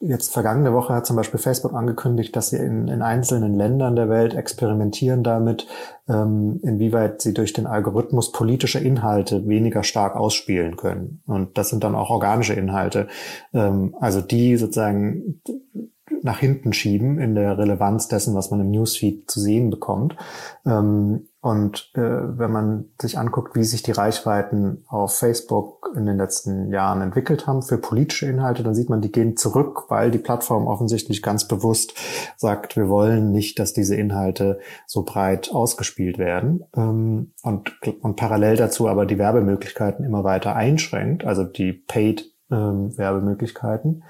[0.00, 4.08] jetzt vergangene Woche hat zum Beispiel Facebook angekündigt, dass sie in, in einzelnen Ländern der
[4.08, 5.66] Welt experimentieren damit,
[6.08, 11.22] ähm, inwieweit sie durch den Algorithmus politische Inhalte weniger stark ausspielen können.
[11.26, 13.08] Und das sind dann auch organische Inhalte.
[13.52, 15.40] Ähm, also die sozusagen
[16.22, 20.16] nach hinten schieben in der Relevanz dessen, was man im Newsfeed zu sehen bekommt.
[20.64, 26.16] Ähm, und äh, wenn man sich anguckt, wie sich die Reichweiten auf Facebook in den
[26.16, 30.16] letzten Jahren entwickelt haben für politische Inhalte, dann sieht man, die gehen zurück, weil die
[30.16, 31.92] Plattform offensichtlich ganz bewusst
[32.38, 36.64] sagt, wir wollen nicht, dass diese Inhalte so breit ausgespielt werden.
[36.74, 44.02] Ähm, und, und parallel dazu aber die Werbemöglichkeiten immer weiter einschränkt, also die Paid-Werbemöglichkeiten.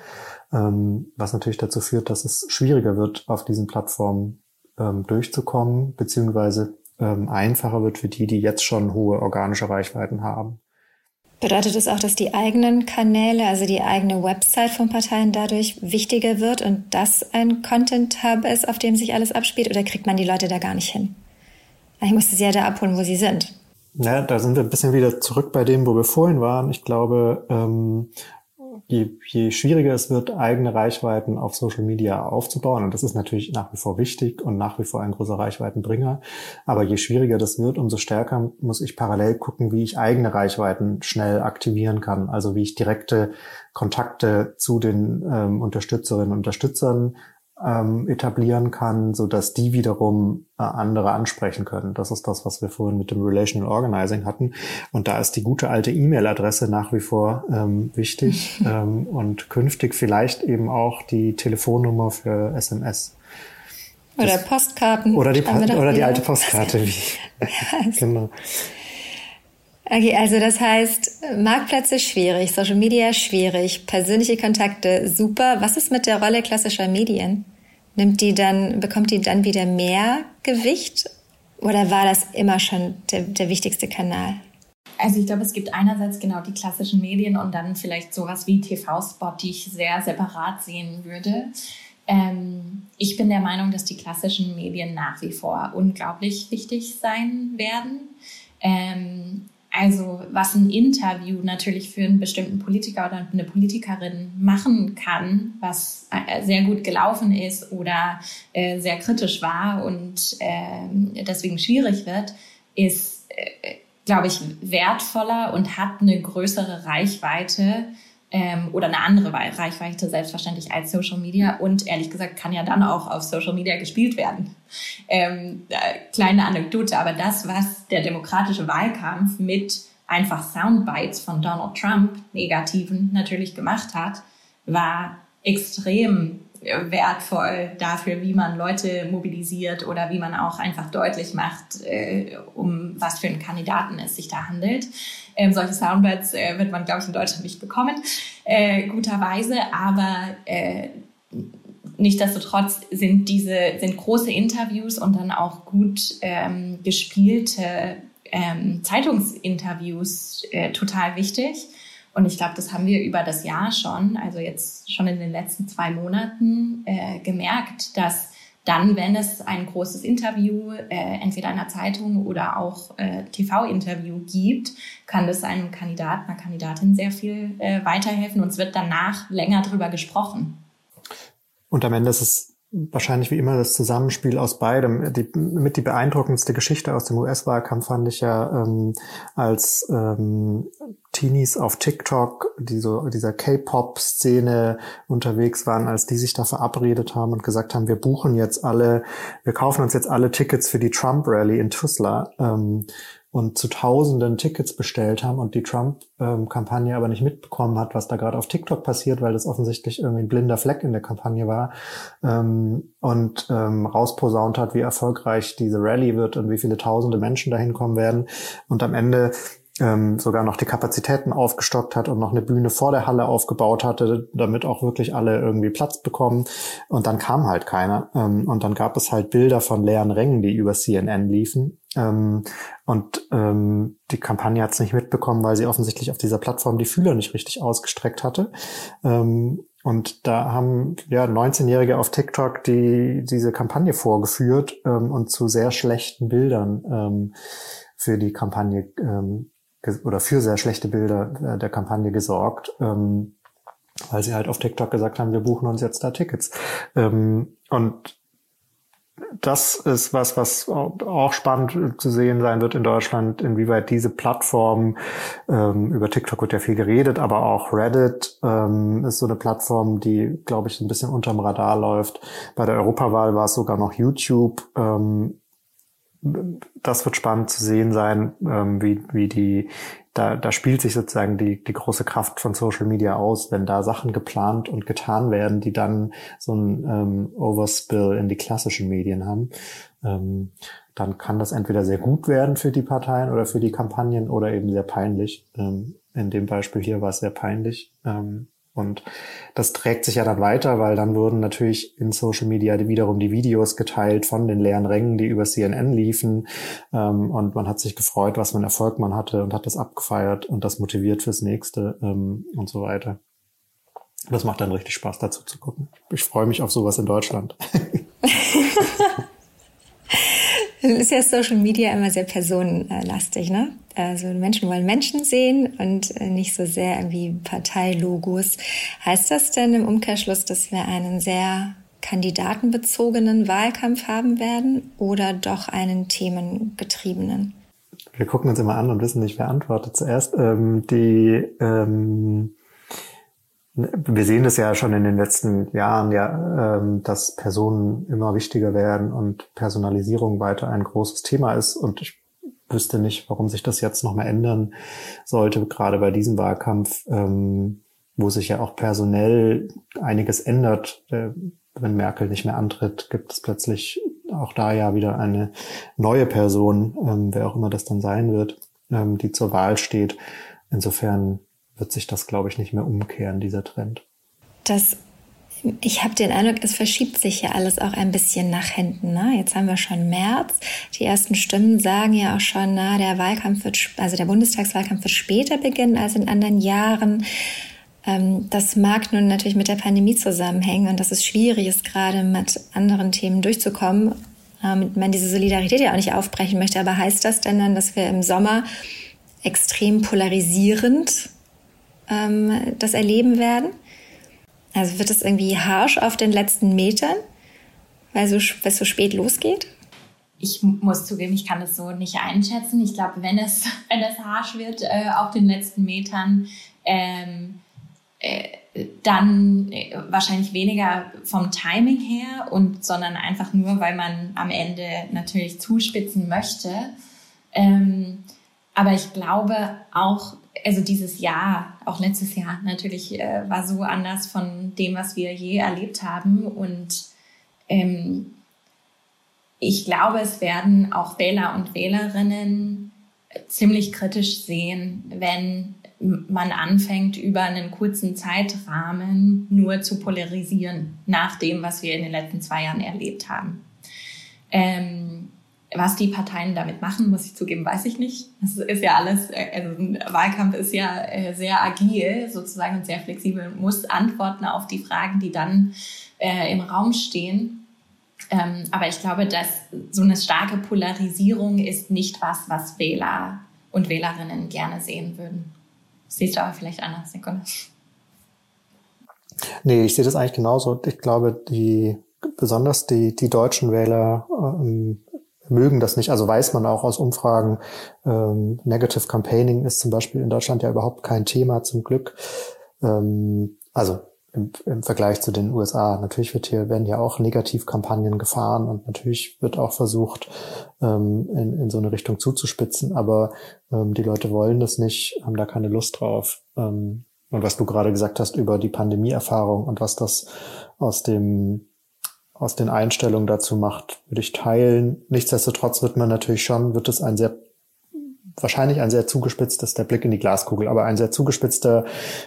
[0.53, 4.45] Ähm, ähm, was natürlich dazu führt, dass es schwieriger wird, auf diesen Plattformen
[4.79, 10.61] ähm, durchzukommen, beziehungsweise ähm, einfacher wird für die, die jetzt schon hohe organische Reichweiten haben.
[11.41, 16.41] Bedeutet das auch, dass die eigenen Kanäle, also die eigene Website von Parteien dadurch wichtiger
[16.41, 20.25] wird und das ein Content-Hub ist, auf dem sich alles abspielt, oder kriegt man die
[20.25, 21.15] Leute da gar nicht hin?
[22.01, 23.55] Ich muss sie ja da abholen, wo sie sind.
[23.95, 26.71] Ja, da sind wir ein bisschen wieder zurück bei dem, wo wir vorhin waren.
[26.71, 28.11] Ich glaube, ähm,
[28.87, 33.53] je, je schwieriger es wird, eigene Reichweiten auf Social Media aufzubauen, und das ist natürlich
[33.53, 36.21] nach wie vor wichtig und nach wie vor ein großer Reichweitenbringer,
[36.67, 41.03] aber je schwieriger das wird, umso stärker muss ich parallel gucken, wie ich eigene Reichweiten
[41.03, 43.33] schnell aktivieren kann, also wie ich direkte
[43.73, 47.17] Kontakte zu den ähm, Unterstützerinnen und Unterstützern
[47.63, 51.95] ähm, etablieren kann, so dass die wiederum äh, andere ansprechen können.
[51.95, 54.55] Das ist das, was wir vorhin mit dem Relational Organizing hatten.
[54.91, 59.95] Und da ist die gute alte E-Mail-Adresse nach wie vor ähm, wichtig ähm, und künftig
[59.95, 63.17] vielleicht eben auch die Telefonnummer für SMS.
[64.17, 65.17] Oder Postkarten.
[65.17, 66.87] Oder die, oder die alte Postkarte.
[66.87, 66.95] Wie.
[67.99, 68.31] genau.
[69.87, 75.61] Okay, also das heißt, Marktplätze schwierig, Social Media schwierig, persönliche Kontakte super.
[75.61, 77.45] Was ist mit der Rolle klassischer Medien?
[77.95, 81.11] Nimmt die dann, bekommt die dann wieder mehr Gewicht?
[81.59, 84.35] Oder war das immer schon der, der wichtigste Kanal?
[84.99, 88.61] Also ich glaube, es gibt einerseits genau die klassischen Medien und dann vielleicht sowas wie
[88.61, 91.49] TV-Spot, die ich sehr separat sehen würde.
[92.07, 97.53] Ähm, ich bin der Meinung, dass die klassischen Medien nach wie vor unglaublich wichtig sein
[97.57, 98.09] werden.
[98.61, 105.55] Ähm, also was ein Interview natürlich für einen bestimmten Politiker oder eine Politikerin machen kann,
[105.61, 108.21] was äh, sehr gut gelaufen ist oder
[108.53, 112.35] äh, sehr kritisch war und äh, deswegen schwierig wird,
[112.77, 117.87] ist, äh, glaube ich, wertvoller und hat eine größere Reichweite
[118.35, 122.83] ähm, oder eine andere Reichweite selbstverständlich als Social Media und ehrlich gesagt kann ja dann
[122.83, 124.57] auch auf Social Media gespielt werden.
[125.07, 125.77] Ähm, äh,
[126.13, 133.11] kleine Anekdote, aber das, was der demokratische Wahlkampf mit einfach Soundbites von Donald Trump, negativen,
[133.13, 134.23] natürlich gemacht hat,
[134.67, 141.83] war extrem wertvoll dafür, wie man Leute mobilisiert oder wie man auch einfach deutlich macht,
[141.85, 144.87] äh, um was für einen Kandidaten es sich da handelt.
[145.37, 147.97] Ähm, solche Soundbites äh, wird man, glaube ich, in Deutschland nicht bekommen,
[148.45, 150.89] äh, guterweise, aber äh,
[151.97, 160.73] Nichtsdestotrotz sind diese sind große Interviews und dann auch gut ähm, gespielte ähm, Zeitungsinterviews äh,
[160.73, 161.69] total wichtig.
[162.15, 165.33] Und ich glaube, das haben wir über das Jahr schon, also jetzt schon in den
[165.33, 168.31] letzten zwei Monaten äh, gemerkt, dass
[168.65, 174.73] dann, wenn es ein großes Interview, äh, entweder einer Zeitung oder auch äh, TV-Interview gibt,
[175.07, 179.63] kann das einem Kandidaten, einer Kandidatin sehr viel äh, weiterhelfen und es wird danach länger
[179.63, 180.57] drüber gesprochen.
[181.69, 185.13] Und am Ende ist es wahrscheinlich wie immer das Zusammenspiel aus beidem.
[185.13, 188.95] Die, mit die beeindruckendste Geschichte aus dem US-Wahlkampf fand ich ja, ähm,
[189.35, 190.69] als ähm,
[191.15, 197.33] Teenies auf TikTok, die so dieser K-Pop-Szene unterwegs waren, als die sich da verabredet haben
[197.33, 199.05] und gesagt haben, wir buchen jetzt alle,
[199.45, 202.31] wir kaufen uns jetzt alle Tickets für die Trump-Rally in Tuzla.
[202.39, 202.87] Ähm,
[203.35, 208.15] und zu Tausenden Tickets bestellt haben und die Trump-Kampagne aber nicht mitbekommen hat, was da
[208.15, 211.73] gerade auf TikTok passiert, weil das offensichtlich irgendwie ein blinder Fleck in der Kampagne war
[212.23, 217.51] ähm, und ähm, rausposaunt hat, wie erfolgreich diese Rallye wird und wie viele Tausende Menschen
[217.51, 218.29] dahin kommen werden.
[218.69, 219.33] Und am Ende
[219.81, 223.83] ähm, sogar noch die Kapazitäten aufgestockt hat und noch eine Bühne vor der Halle aufgebaut
[223.83, 226.45] hatte, damit auch wirklich alle irgendwie Platz bekommen.
[226.89, 228.11] Und dann kam halt keiner.
[228.15, 231.81] Ähm, und dann gab es halt Bilder von leeren Rängen, die über CNN liefen.
[231.97, 232.45] Ähm,
[232.87, 236.85] und ähm, die Kampagne hat es nicht mitbekommen, weil sie offensichtlich auf dieser Plattform die
[236.85, 238.53] Fühler nicht richtig ausgestreckt hatte.
[239.03, 245.49] Ähm, und da haben ja 19-Jährige auf TikTok die diese Kampagne vorgeführt ähm, und zu
[245.49, 247.35] sehr schlechten Bildern ähm,
[247.97, 249.51] für die Kampagne ähm,
[250.05, 253.37] oder für sehr schlechte Bilder äh, der Kampagne gesorgt, ähm,
[254.11, 256.51] weil sie halt auf TikTok gesagt haben, wir buchen uns jetzt da Tickets.
[256.97, 258.19] Ähm, und
[259.41, 264.97] das ist was, was auch spannend zu sehen sein wird in Deutschland, inwieweit diese Plattform,
[265.49, 270.01] ähm, über TikTok wird ja viel geredet, aber auch Reddit ähm, ist so eine Plattform,
[270.01, 272.21] die, glaube ich, ein bisschen unterm Radar läuft.
[272.57, 274.63] Bei der Europawahl war es sogar noch YouTube.
[274.77, 275.41] Ähm,
[276.83, 279.69] das wird spannend zu sehen sein, ähm, wie, wie die,
[280.15, 283.83] da, da spielt sich sozusagen die, die große Kraft von Social Media aus, wenn da
[283.83, 289.27] Sachen geplant und getan werden, die dann so ein ähm, Overspill in die klassischen Medien
[289.27, 289.51] haben.
[290.03, 290.53] Ähm,
[290.95, 294.53] dann kann das entweder sehr gut werden für die Parteien oder für die Kampagnen oder
[294.53, 295.47] eben sehr peinlich.
[295.57, 297.93] Ähm, in dem Beispiel hier war es sehr peinlich.
[298.05, 299.05] Ähm, und
[299.55, 303.31] das trägt sich ja dann weiter, weil dann wurden natürlich in Social Media wiederum die
[303.31, 306.49] Videos geteilt von den leeren Rängen, die über CNN liefen.
[306.93, 309.77] Ähm, und man hat sich gefreut, was für einen Erfolg man hatte und hat das
[309.77, 313.21] abgefeiert und das motiviert fürs nächste ähm, und so weiter.
[314.31, 315.89] Das macht dann richtig Spaß, dazu zu gucken.
[316.11, 317.57] Ich freue mich auf sowas in Deutschland.
[320.81, 323.77] ist ja Social Media immer sehr personenlastig, ne?
[323.95, 328.57] Also Menschen wollen Menschen sehen und äh, nicht so sehr irgendwie Parteilogos.
[329.05, 335.69] Heißt das denn im Umkehrschluss, dass wir einen sehr kandidatenbezogenen Wahlkampf haben werden oder doch
[335.69, 337.55] einen themengetriebenen?
[338.17, 340.35] Wir gucken uns immer an und wissen nicht, wer antwortet zuerst.
[340.35, 342.55] Ähm, die ähm
[343.77, 348.73] wir sehen das ja schon in den letzten Jahren, ja, ähm, dass Personen immer wichtiger
[348.73, 351.75] werden und Personalisierung weiter ein großes Thema ist.
[351.75, 352.24] Und ich
[352.69, 354.75] wüsste nicht, warum sich das jetzt nochmal ändern
[355.25, 357.83] sollte, gerade bei diesem Wahlkampf, ähm,
[358.17, 359.69] wo sich ja auch personell
[360.01, 361.05] einiges ändert.
[361.11, 361.31] Äh,
[361.75, 364.01] wenn Merkel nicht mehr antritt, gibt es plötzlich
[364.33, 365.53] auch da ja wieder eine
[365.97, 368.59] neue Person, ähm, wer auch immer das dann sein wird,
[368.91, 370.17] ähm, die zur Wahl steht.
[370.71, 371.41] Insofern
[371.77, 374.07] wird sich das, glaube ich, nicht mehr umkehren, dieser Trend.
[374.65, 374.97] Das
[375.81, 379.13] ich habe den Eindruck, es verschiebt sich ja alles auch ein bisschen nach hinten.
[379.13, 379.35] Ne?
[379.39, 380.55] Jetzt haben wir schon März.
[380.99, 385.13] Die ersten Stimmen sagen ja auch schon, na, der Wahlkampf wird, also der Bundestagswahlkampf wird
[385.13, 387.25] später beginnen als in anderen Jahren.
[388.07, 392.23] Ähm, das mag nun natürlich mit der Pandemie zusammenhängen und dass es schwierig ist, gerade
[392.23, 394.15] mit anderen Themen durchzukommen.
[394.63, 396.79] Ähm, man diese Solidarität ja auch nicht aufbrechen möchte.
[396.79, 398.65] Aber heißt das denn dann, dass wir im Sommer
[399.43, 401.31] extrem polarisierend
[402.11, 403.71] ähm, das erleben werden?
[404.75, 407.17] Also wird es irgendwie harsch auf den letzten Metern,
[408.13, 409.69] weil, so, es so spät losgeht?
[410.39, 412.83] Ich muss zugeben, ich kann das so nicht einschätzen.
[412.83, 416.49] Ich glaube, wenn es, wenn es harsch wird äh, auf den letzten Metern,
[416.85, 417.61] ähm,
[418.19, 418.49] äh,
[419.05, 424.89] dann äh, wahrscheinlich weniger vom Timing her und sondern einfach nur, weil man am Ende
[425.13, 426.71] natürlich zuspitzen möchte.
[427.53, 428.25] Ähm,
[428.75, 434.27] aber ich glaube auch, also dieses Jahr, auch letztes Jahr natürlich, äh, war so anders
[434.27, 436.47] von dem, was wir je erlebt haben.
[436.47, 437.05] Und
[437.69, 438.35] ähm,
[439.59, 442.93] ich glaube, es werden auch Wähler und Wählerinnen
[443.49, 451.63] ziemlich kritisch sehen, wenn man anfängt, über einen kurzen Zeitrahmen nur zu polarisieren nach dem,
[451.63, 453.65] was wir in den letzten zwei Jahren erlebt haben.
[454.51, 455.14] Ähm,
[455.75, 458.29] was die Parteien damit machen, muss ich zugeben, weiß ich nicht.
[458.41, 462.87] Das ist ja alles, äh, also ein Wahlkampf ist ja äh, sehr agil sozusagen und
[462.87, 465.75] sehr flexibel, muss antworten auf die Fragen, die dann
[466.19, 467.67] äh, im Raum stehen.
[468.31, 469.49] Ähm, aber ich glaube, dass
[469.91, 475.53] so eine starke Polarisierung ist nicht was, was Wähler und Wählerinnen gerne sehen würden.
[476.07, 477.71] siehst du aber vielleicht anders, Nikolas.
[479.65, 480.81] Nee, ich sehe das eigentlich genauso.
[480.87, 481.97] Ich glaube, die
[482.37, 485.01] besonders die, die deutschen Wähler ähm,
[485.49, 486.11] mögen das nicht.
[486.11, 487.59] Also weiß man auch aus Umfragen,
[488.05, 492.15] ähm, Negative Campaigning ist zum Beispiel in Deutschland ja überhaupt kein Thema zum Glück.
[492.83, 493.99] Ähm, also
[494.35, 495.99] im, im Vergleich zu den USA.
[496.01, 500.29] Natürlich wird hier, werden ja auch Negativkampagnen gefahren und natürlich wird auch versucht,
[500.83, 503.33] ähm, in, in so eine Richtung zuzuspitzen, aber
[503.73, 506.43] ähm, die Leute wollen das nicht, haben da keine Lust drauf.
[506.57, 510.27] Ähm, und was du gerade gesagt hast über die Pandemieerfahrung und was das
[510.79, 511.69] aus dem
[512.45, 515.03] aus den Einstellungen dazu macht, würde ich teilen.
[515.09, 517.35] Nichtsdestotrotz wird man natürlich schon, wird es ein sehr,
[518.37, 521.87] wahrscheinlich ein sehr zugespitztes, der Blick in die Glaskugel, aber ein sehr zugespitzter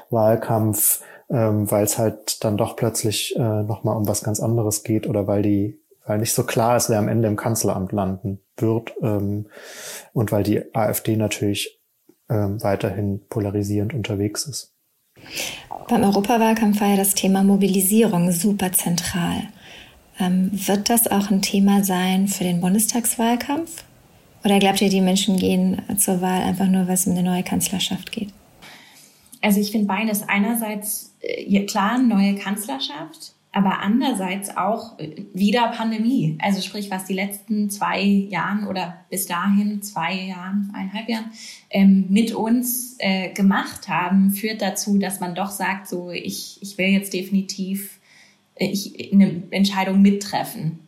[0.09, 5.07] Wahlkampf, ähm, weil es halt dann doch plötzlich äh, nochmal um was ganz anderes geht
[5.07, 8.93] oder weil die, weil nicht so klar ist, wer am Ende im Kanzleramt landen wird
[9.01, 9.45] ähm,
[10.13, 11.79] und weil die AfD natürlich
[12.29, 14.73] ähm, weiterhin polarisierend unterwegs ist.
[15.87, 19.49] Beim Europawahlkampf war ja das Thema Mobilisierung super zentral.
[20.19, 23.83] Ähm, wird das auch ein Thema sein für den Bundestagswahlkampf?
[24.43, 27.43] Oder glaubt ihr, die Menschen gehen zur Wahl einfach nur, weil es um eine neue
[27.43, 28.29] Kanzlerschaft geht?
[29.41, 30.27] Also ich finde beides.
[30.27, 36.37] Einerseits, äh, klar, neue Kanzlerschaft, aber andererseits auch äh, wieder Pandemie.
[36.41, 41.31] Also sprich, was die letzten zwei Jahren oder bis dahin zwei Jahren, eineinhalb Jahren
[41.69, 46.77] ähm, mit uns äh, gemacht haben, führt dazu, dass man doch sagt, so ich, ich
[46.77, 47.96] will jetzt definitiv
[48.59, 50.79] ich, eine Entscheidung mittreffen,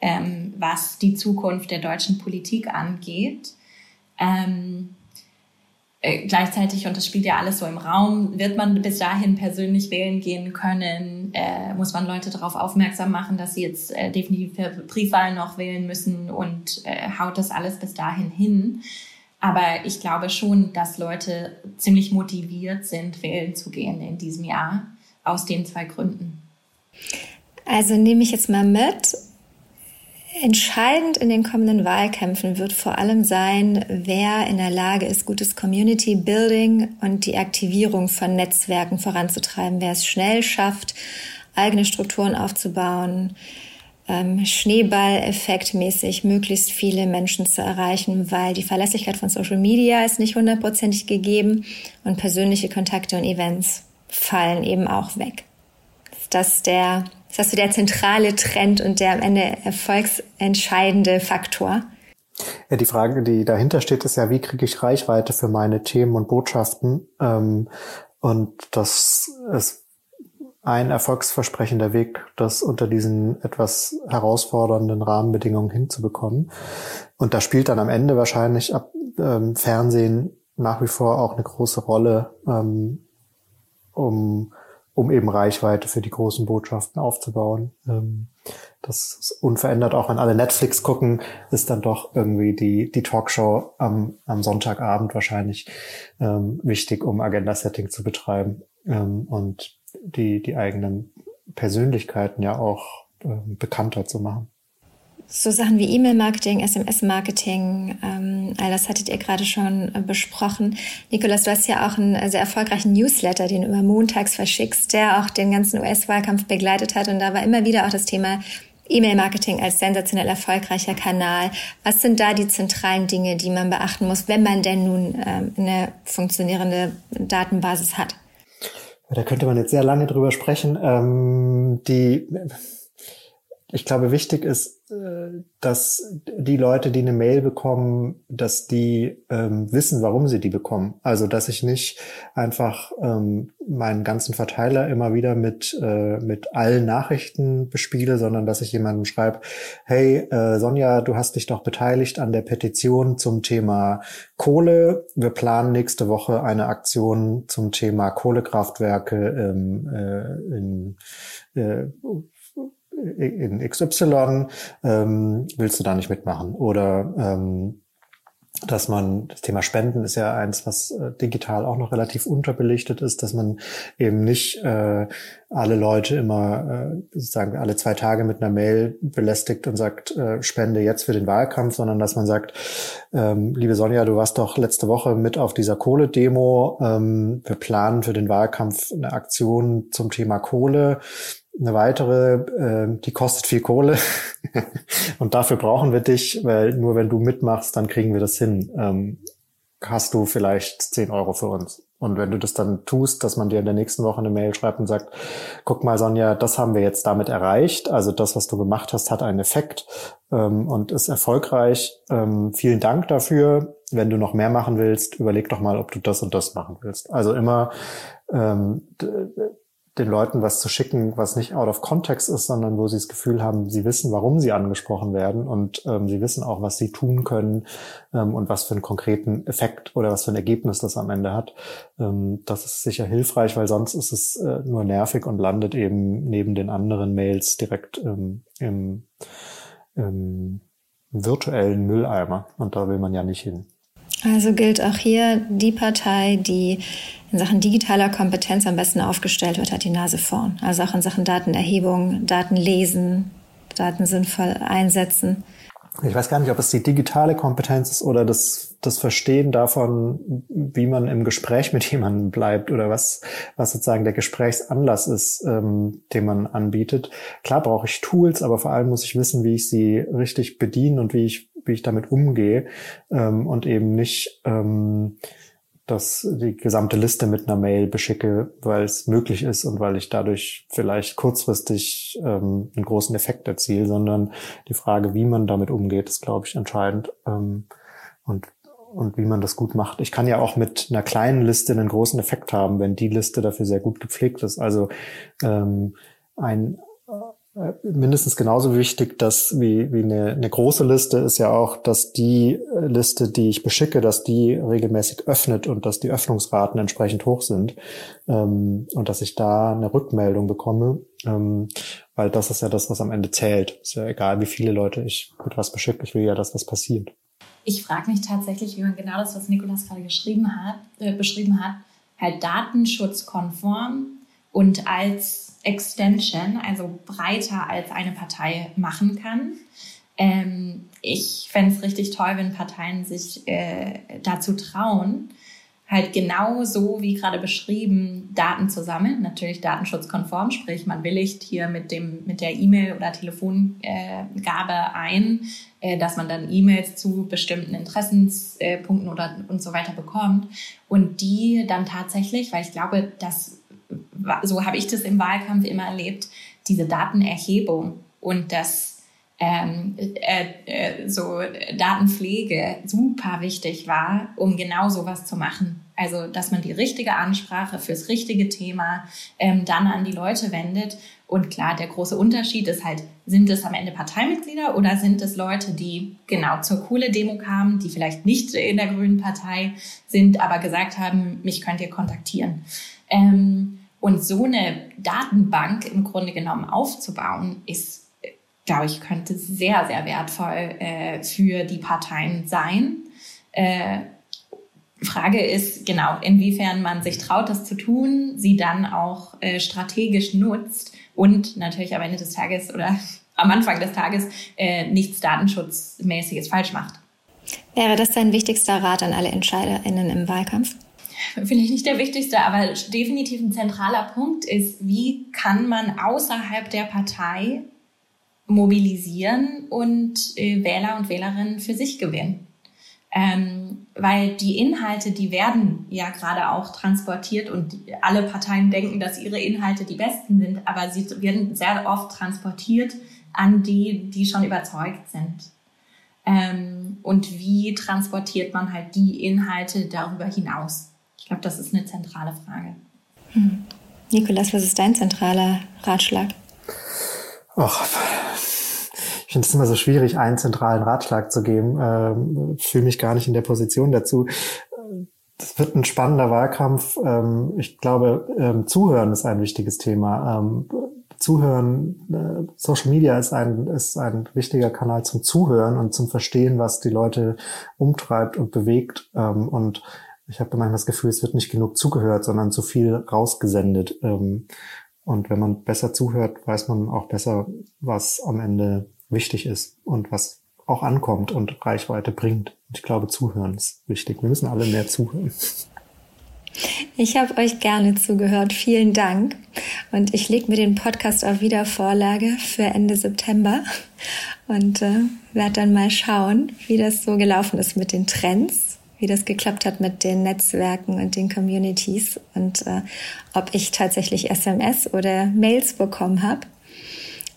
[0.00, 3.52] ähm, was die Zukunft der deutschen Politik angeht.
[4.18, 4.90] Ähm,
[6.04, 9.90] äh, gleichzeitig, und das spielt ja alles so im Raum, wird man bis dahin persönlich
[9.90, 14.54] wählen gehen können, äh, muss man Leute darauf aufmerksam machen, dass sie jetzt äh, definitiv
[14.54, 18.82] für Briefwahlen noch wählen müssen und äh, haut das alles bis dahin hin.
[19.40, 24.86] Aber ich glaube schon, dass Leute ziemlich motiviert sind, wählen zu gehen in diesem Jahr,
[25.22, 26.43] aus den zwei Gründen.
[27.64, 29.16] Also nehme ich jetzt mal mit.
[30.42, 35.54] Entscheidend in den kommenden Wahlkämpfen wird vor allem sein, wer in der Lage ist, gutes
[35.54, 39.80] Community Building und die Aktivierung von Netzwerken voranzutreiben.
[39.80, 40.96] Wer es schnell schafft,
[41.54, 43.36] eigene Strukturen aufzubauen,
[44.08, 50.34] ähm, Schneeball-Effektmäßig möglichst viele Menschen zu erreichen, weil die Verlässlichkeit von Social Media ist nicht
[50.34, 51.64] hundertprozentig gegeben
[52.02, 55.44] und persönliche Kontakte und Events fallen eben auch weg
[56.34, 61.82] das der, ist das so der zentrale Trend und der am Ende erfolgsentscheidende Faktor?
[62.68, 66.16] Ja, die Frage, die dahinter steht, ist ja, wie kriege ich Reichweite für meine Themen
[66.16, 67.08] und Botschaften?
[67.20, 67.68] Ähm,
[68.20, 69.84] und das ist
[70.62, 76.50] ein erfolgsversprechender Weg, das unter diesen etwas herausfordernden Rahmenbedingungen hinzubekommen.
[77.18, 81.42] Und da spielt dann am Ende wahrscheinlich ab, ähm, Fernsehen nach wie vor auch eine
[81.42, 83.06] große Rolle, ähm,
[83.92, 84.53] um,
[84.94, 87.72] um eben Reichweite für die großen Botschaften aufzubauen.
[87.86, 88.28] Ähm,
[88.82, 93.74] das ist unverändert, auch wenn alle Netflix gucken, ist dann doch irgendwie die, die Talkshow
[93.78, 95.68] am, am Sonntagabend wahrscheinlich
[96.20, 101.12] ähm, wichtig, um Agenda-Setting zu betreiben ähm, und die, die eigenen
[101.54, 104.48] Persönlichkeiten ja auch ähm, bekannter zu machen.
[105.36, 110.76] So Sachen wie E-Mail-Marketing, SMS-Marketing, ähm, all das hattet ihr gerade schon äh, besprochen.
[111.10, 115.18] Nikolas, du hast ja auch einen sehr erfolgreichen Newsletter, den du immer montags verschickst, der
[115.18, 117.08] auch den ganzen US-Wahlkampf begleitet hat.
[117.08, 118.38] Und da war immer wieder auch das Thema
[118.88, 121.50] E-Mail-Marketing als sensationell erfolgreicher Kanal.
[121.82, 125.52] Was sind da die zentralen Dinge, die man beachten muss, wenn man denn nun ähm,
[125.56, 128.14] eine funktionierende Datenbasis hat?
[129.10, 130.78] Da könnte man jetzt sehr lange drüber sprechen.
[130.80, 132.28] Ähm, die
[133.74, 139.72] ich glaube, wichtig ist, äh, dass die Leute, die eine Mail bekommen, dass die ähm,
[139.72, 141.00] wissen, warum sie die bekommen.
[141.02, 141.98] Also, dass ich nicht
[142.34, 148.60] einfach ähm, meinen ganzen Verteiler immer wieder mit, äh, mit allen Nachrichten bespiele, sondern dass
[148.60, 149.40] ich jemandem schreibe,
[149.84, 154.02] hey, äh, Sonja, du hast dich doch beteiligt an der Petition zum Thema
[154.36, 155.04] Kohle.
[155.16, 160.96] Wir planen nächste Woche eine Aktion zum Thema Kohlekraftwerke ähm, äh, in
[161.54, 161.86] äh,
[163.18, 164.46] in XY,
[164.82, 166.54] ähm, willst du da nicht mitmachen?
[166.54, 167.80] Oder ähm,
[168.66, 173.02] dass man, das Thema Spenden ist ja eins, was äh, digital auch noch relativ unterbelichtet
[173.02, 173.58] ist, dass man
[173.98, 175.06] eben nicht äh,
[175.50, 180.42] alle Leute immer äh, sozusagen alle zwei Tage mit einer Mail belästigt und sagt, äh,
[180.42, 182.54] spende jetzt für den Wahlkampf, sondern dass man sagt,
[183.12, 186.78] ähm, liebe Sonja, du warst doch letzte Woche mit auf dieser Kohle-Demo.
[186.80, 191.00] Ähm, wir planen für den Wahlkampf eine Aktion zum Thema Kohle
[191.60, 193.96] eine weitere, äh, die kostet viel Kohle
[195.18, 198.70] und dafür brauchen wir dich, weil nur wenn du mitmachst, dann kriegen wir das hin.
[198.76, 199.18] Ähm,
[199.82, 201.82] hast du vielleicht 10 Euro für uns.
[201.98, 204.54] Und wenn du das dann tust, dass man dir in der nächsten Woche eine Mail
[204.54, 205.14] schreibt und sagt,
[205.64, 207.90] guck mal Sonja, das haben wir jetzt damit erreicht.
[207.90, 209.86] Also das, was du gemacht hast, hat einen Effekt
[210.30, 211.98] ähm, und ist erfolgreich.
[212.10, 213.76] Ähm, vielen Dank dafür.
[213.90, 216.76] Wenn du noch mehr machen willst, überleg doch mal, ob du das und das machen
[216.82, 217.10] willst.
[217.12, 217.70] Also immer
[218.30, 218.88] ähm,
[219.98, 223.06] den Leuten was zu schicken, was nicht out of context ist, sondern wo sie das
[223.06, 226.90] Gefühl haben, sie wissen, warum sie angesprochen werden und ähm, sie wissen auch, was sie
[226.90, 227.66] tun können
[228.12, 231.32] ähm, und was für einen konkreten Effekt oder was für ein Ergebnis das am Ende
[231.32, 231.54] hat.
[231.98, 236.24] Ähm, das ist sicher hilfreich, weil sonst ist es äh, nur nervig und landet eben
[236.28, 239.06] neben den anderen Mails direkt ähm, im,
[239.94, 240.60] im
[241.10, 243.66] virtuellen Mülleimer und da will man ja nicht hin.
[244.24, 246.78] Also gilt auch hier, die Partei, die
[247.30, 250.58] in Sachen digitaler Kompetenz am besten aufgestellt wird, hat die Nase vorn.
[250.62, 253.30] Also auch in Sachen Datenerhebung, Datenlesen,
[253.76, 255.42] Daten sinnvoll einsetzen.
[256.02, 260.44] Ich weiß gar nicht, ob es die digitale Kompetenz ist oder das, das Verstehen davon,
[260.48, 263.20] wie man im Gespräch mit jemandem bleibt oder was,
[263.56, 267.10] was sozusagen der Gesprächsanlass ist, ähm, den man anbietet.
[267.44, 271.00] Klar brauche ich Tools, aber vor allem muss ich wissen, wie ich sie richtig bediene
[271.00, 272.66] und wie ich wie ich damit umgehe
[273.10, 275.16] ähm, und eben nicht ähm,
[275.86, 280.08] dass die gesamte Liste mit einer Mail beschicke, weil es möglich ist und weil ich
[280.08, 284.32] dadurch vielleicht kurzfristig ähm, einen großen Effekt erziele, sondern
[284.68, 287.66] die Frage, wie man damit umgeht, ist, glaube ich, entscheidend ähm,
[288.24, 288.46] und
[288.94, 290.00] und wie man das gut macht.
[290.00, 293.40] Ich kann ja auch mit einer kleinen Liste einen großen Effekt haben, wenn die Liste
[293.40, 294.60] dafür sehr gut gepflegt ist.
[294.60, 294.88] Also
[295.42, 295.96] ähm,
[296.36, 296.78] ein
[297.82, 302.58] mindestens genauso wichtig, dass wie, wie eine, eine große Liste ist ja auch, dass die
[302.80, 307.76] Liste, die ich beschicke, dass die regelmäßig öffnet und dass die Öffnungsraten entsprechend hoch sind
[308.26, 311.68] ähm, und dass ich da eine Rückmeldung bekomme, ähm,
[312.16, 313.78] weil das ist ja das, was am Ende zählt.
[313.82, 316.64] Ist ja egal, wie viele Leute ich mit was beschicke, ich will ja, dass was
[316.64, 317.12] passiert.
[317.62, 321.62] Ich frage mich tatsächlich, wie man genau das, was Nikolas gerade geschrieben hat, äh, beschrieben
[321.64, 321.76] hat,
[322.18, 324.13] halt datenschutzkonform
[324.54, 329.54] und als Extension, also breiter als eine Partei machen kann.
[330.16, 335.30] Ähm, ich fände es richtig toll, wenn Parteien sich äh, dazu trauen,
[335.88, 341.68] halt genau so wie gerade beschrieben Daten zu sammeln, natürlich datenschutzkonform, sprich man willigt hier
[341.68, 345.40] mit dem mit der E-Mail oder Telefongabe äh, ein,
[345.80, 350.46] äh, dass man dann E-Mails zu bestimmten Interessenspunkten oder und so weiter bekommt
[350.88, 353.63] und die dann tatsächlich, weil ich glaube, dass
[354.42, 356.28] so habe ich das im Wahlkampf immer erlebt,
[356.68, 358.94] diese Datenerhebung und das
[359.40, 361.40] ähm, äh, äh, so
[361.76, 365.80] Datenpflege super wichtig war, um genau sowas zu machen.
[365.96, 369.04] Also, dass man die richtige Ansprache fürs richtige Thema
[369.38, 370.98] ähm, dann an die Leute wendet.
[371.26, 375.36] Und klar, der große Unterschied ist halt, sind es am Ende Parteimitglieder oder sind es
[375.36, 379.74] Leute, die genau zur coole Demo kamen, die vielleicht nicht in der Grünen Partei
[380.06, 382.64] sind, aber gesagt haben, mich könnt ihr kontaktieren.
[383.08, 383.73] Ähm,
[384.04, 388.10] und so eine Datenbank im Grunde genommen aufzubauen, ist,
[388.66, 392.98] glaube ich, könnte sehr, sehr wertvoll äh, für die Parteien sein.
[393.52, 394.00] Äh,
[395.00, 400.34] Frage ist genau, inwiefern man sich traut, das zu tun, sie dann auch äh, strategisch
[400.34, 402.98] nutzt und natürlich am Ende des Tages oder
[403.36, 404.26] am Anfang des Tages
[404.58, 407.00] äh, nichts Datenschutzmäßiges falsch macht.
[407.74, 410.76] Wäre das dein wichtigster Rat an alle EntscheiderInnen im Wahlkampf?
[411.34, 416.84] Vielleicht nicht der wichtigste, aber definitiv ein zentraler Punkt ist, wie kann man außerhalb der
[416.84, 417.62] Partei
[418.46, 422.46] mobilisieren und äh, Wähler und Wählerinnen für sich gewinnen.
[423.16, 429.22] Ähm, weil die Inhalte, die werden ja gerade auch transportiert und alle Parteien denken, dass
[429.22, 432.94] ihre Inhalte die besten sind, aber sie werden sehr oft transportiert
[433.32, 435.52] an die, die schon überzeugt sind.
[436.26, 440.90] Ähm, und wie transportiert man halt die Inhalte darüber hinaus?
[441.24, 442.76] Ich glaube, das ist eine zentrale Frage.
[443.32, 443.64] Hm.
[444.12, 446.28] Nikolas, was ist dein zentraler Ratschlag?
[447.56, 447.82] Ach,
[449.26, 451.78] ich finde es immer so schwierig, einen zentralen Ratschlag zu geben.
[451.80, 454.26] Ähm, fühle mich gar nicht in der Position dazu.
[455.38, 456.98] Das wird ein spannender Wahlkampf.
[457.02, 460.40] Ähm, ich glaube, ähm, Zuhören ist ein wichtiges Thema.
[460.40, 460.68] Ähm,
[461.16, 466.58] Zuhören, äh, Social Media ist ein, ist ein wichtiger Kanal zum Zuhören und zum Verstehen,
[466.58, 467.36] was die Leute
[467.78, 469.08] umtreibt und bewegt.
[469.14, 469.82] Ähm, und
[470.26, 473.96] ich habe manchmal das Gefühl, es wird nicht genug zugehört, sondern zu viel rausgesendet.
[474.02, 474.46] Ähm,
[475.04, 477.46] und wenn man besser zuhört, weiß man auch besser,
[477.80, 482.56] was am Ende wichtig ist und was auch ankommt und Reichweite bringt.
[482.74, 484.22] Ich glaube, zuhören ist wichtig.
[484.22, 485.30] Wir müssen alle mehr zuhören.
[486.96, 488.52] Ich habe euch gerne zugehört.
[488.52, 489.36] Vielen Dank.
[489.92, 493.64] Und ich lege mir den Podcast auf Wiedervorlage für Ende September
[494.46, 495.00] und äh,
[495.32, 499.66] werde dann mal schauen, wie das so gelaufen ist mit den Trends, wie das geklappt
[499.66, 502.82] hat mit den Netzwerken und den Communities und äh,
[503.32, 506.40] ob ich tatsächlich SMS oder Mails bekommen habe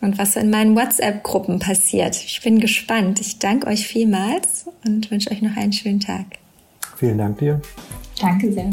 [0.01, 2.15] und was in meinen WhatsApp-Gruppen passiert.
[2.15, 3.19] Ich bin gespannt.
[3.19, 6.25] Ich danke euch vielmals und wünsche euch noch einen schönen Tag.
[6.97, 7.61] Vielen Dank dir.
[8.19, 8.69] Danke sehr.